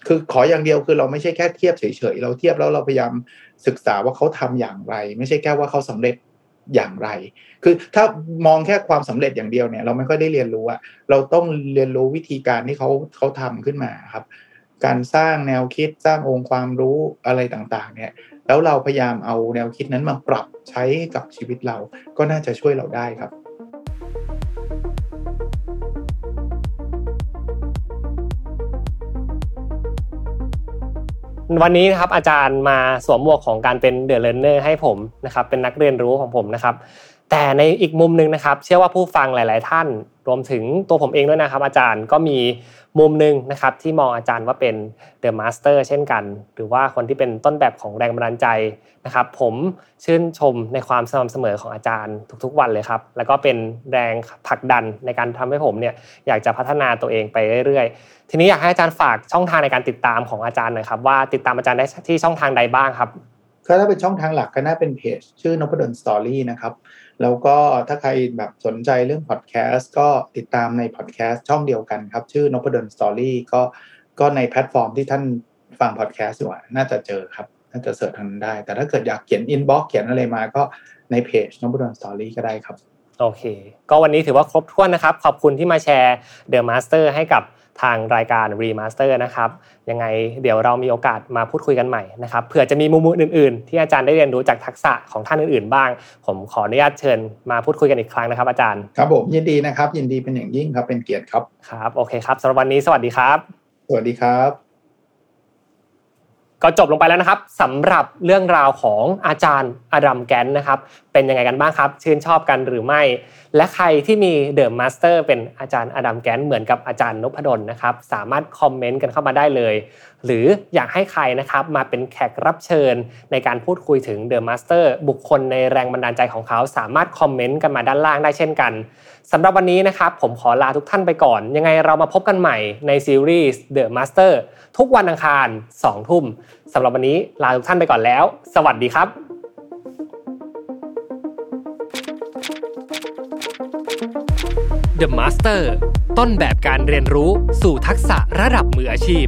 [0.08, 1.84] คือขออย่างเดียวคือเราไม่ใช่แค่เทียบเฉ
[2.14, 3.12] ยๆเราเทียบแล้วเราพยายาม
[3.68, 6.16] ศึกษาว่าเขาทำอย่างไร ไม่ใช่แค่ว่าเขาสำเร็จ
[6.76, 7.10] อย่างไร
[7.64, 8.04] คือถ้า
[8.48, 10.80] มองแค่ความสำเร็จอย่างเดียวเนี่ย เราไม่ค่อยได้เรียนรู้อะ
[11.10, 14.26] เราต้องเรียนรู้วิธีการที่เขาเขาทำขึ้นมาครับ
[14.86, 18.12] การสร้างแนวคิดสร้างองค์ความรู้อะไรต่างๆ เนี่ย
[18.48, 20.84] แล้วเราพยายามเอาแนวคิดนั้นมาปรับใช้
[21.16, 21.78] กับชีวิตเรา
[22.18, 23.32] ก็น่าจะช่วยเราได้ครับ
[31.64, 36.76] วันนี้นะครับอาจารย์มาสวมหมวกของการเป็น The Learner ให้ผมนะครับเป็นนักเรียนรู้ของผมนะครับ
[37.32, 39.88] แต่ในอีกมุมหนึ่งนะครับ เชื่อว่าผู้ฟังหลาย ๆ ท่าน
[40.28, 42.38] รวมถึงตัวผมเองด้วยนะครับ อาจารย์ก็มี
[43.00, 44.76] มุมหนึ่งนะครับ ที่มองอาจารย์ว่าเป็น
[45.20, 46.24] The Master เช่นกัน
[46.56, 48.48] หรือว่าคนที่เป็นต้นแบบของแรงบันดาลใจ
[49.06, 49.54] นะครับ ผม
[50.04, 53.58] ชื่นชมในความสม่ำเสมอของอาจารย์ทุก ๆ วันเลยครับ แล้วก็เป็น
[53.92, 54.14] แรง
[54.48, 55.94] ผลักดันในการทำให้ผมเนี่ย
[56.28, 63.10] อยากจะพัฒนาตัวเองไปเรื่อย ๆ ทีนี้อยากให้อาจารย์ฝากช่องทางในการติดตามของอาจารย์หน่อยครับว่าติดตามอาจารย์ได้ที่ช่องทางใดบ้างครับ
[63.68, 66.74] ก็ถ้าเป็นช่องทางหลักก็น่าเป็นเพจชื่อนพดล Story นะครับ
[67.22, 73.62] แล้วก็ถ้าใครแบบสนใจเรื่องพอดแคสต์ก็ติดตามในพอดแคสต์ช่องเดียวกันครับ ชื่อนพดล Story ก็
[74.20, 75.24] ก็ในแพลตฟอร์มที่ท่าน
[75.80, 80.62] ฟังพอดแคสต์อยู่น่าจะเจอครับ น่าจะ search ทางนั้นได้ แต่ถ้าเกิดอยากเขียน inbox เขียนอะไรมาก็
[81.12, 82.76] ในเพจนพดล Story ก็ได้ครับ
[83.20, 83.44] โอเค
[83.90, 86.16] ก็วันนี้ถือว่าครบถ้วนนะครับ ขอบคุณที่มาแชร์
[86.52, 87.44] The Master ให้กับ
[87.82, 89.50] ทางรายการ Remaster นะครับ
[89.90, 90.06] ยังไง
[90.44, 95.90] เดี๋ยวเรามีโอกาสมาพูดคุยกันใหม่นะครับเผื่อจะมีมุมอื่นๆ ที่อาจารย์ได้เรียนรู้จากทักษะของท่านอื่นๆ บ้าง
[96.26, 97.20] ผมขออนุญาตเชิญ
[97.52, 103.38] มาพูดคุยกันอีกครั้งนะครับอาจารย์ครับผมยินดีนะครับ ยินดีเป็นอย่างยิ่งครับเป็นเกียรติครับครับโอเคครับสำหรับวันนี้สวัสดีครับ
[103.88, 104.67] สวัสดีครับ
[106.64, 110.80] ก็จบลงไปแล้วนะครับสำหรับเรื่องราวของอาจารย์อดัมแกนนะครับ
[111.14, 113.02] เป็นยังไงกันบ้างครับ ชื่นชอบกันหรือไม่
[113.56, 119.76] และใครที่มี The Master เป็นอาจารย์ Adam Grant เหมือนกับอาจารย์นพดลนะครับ สามารถคอมเมนต์กันเข้ามาได้เลย
[120.26, 122.96] หรืออยากให้ใครนะครับมาเป็นแขกรับเชิญ
[123.32, 128.74] ในการพูดคุยถึง The Master บุคคลในแรงบันดาลใจของเขา สามารถคอมเมนต์กันมาด้านล่างได้เช่นกัน
[129.32, 134.32] สำหรับวันนี้นะครับผมขอลาทุกท่านไปก่อน ยังไงเรามาพบกันใหม่ในซีรีส์ The Master
[134.78, 135.48] ทุกวันอังคาร
[135.82, 136.24] 2ทุ่ม
[136.74, 138.24] สำหรับวันนี้ลาทุกท่านไปก่อนแล้ว
[138.56, 139.08] สวัสดีครับ
[145.00, 145.62] The Master
[146.18, 147.30] ต้นแบบการเรียนรู้
[147.62, 149.26] สู่ทักษะระดับมืออาชีพ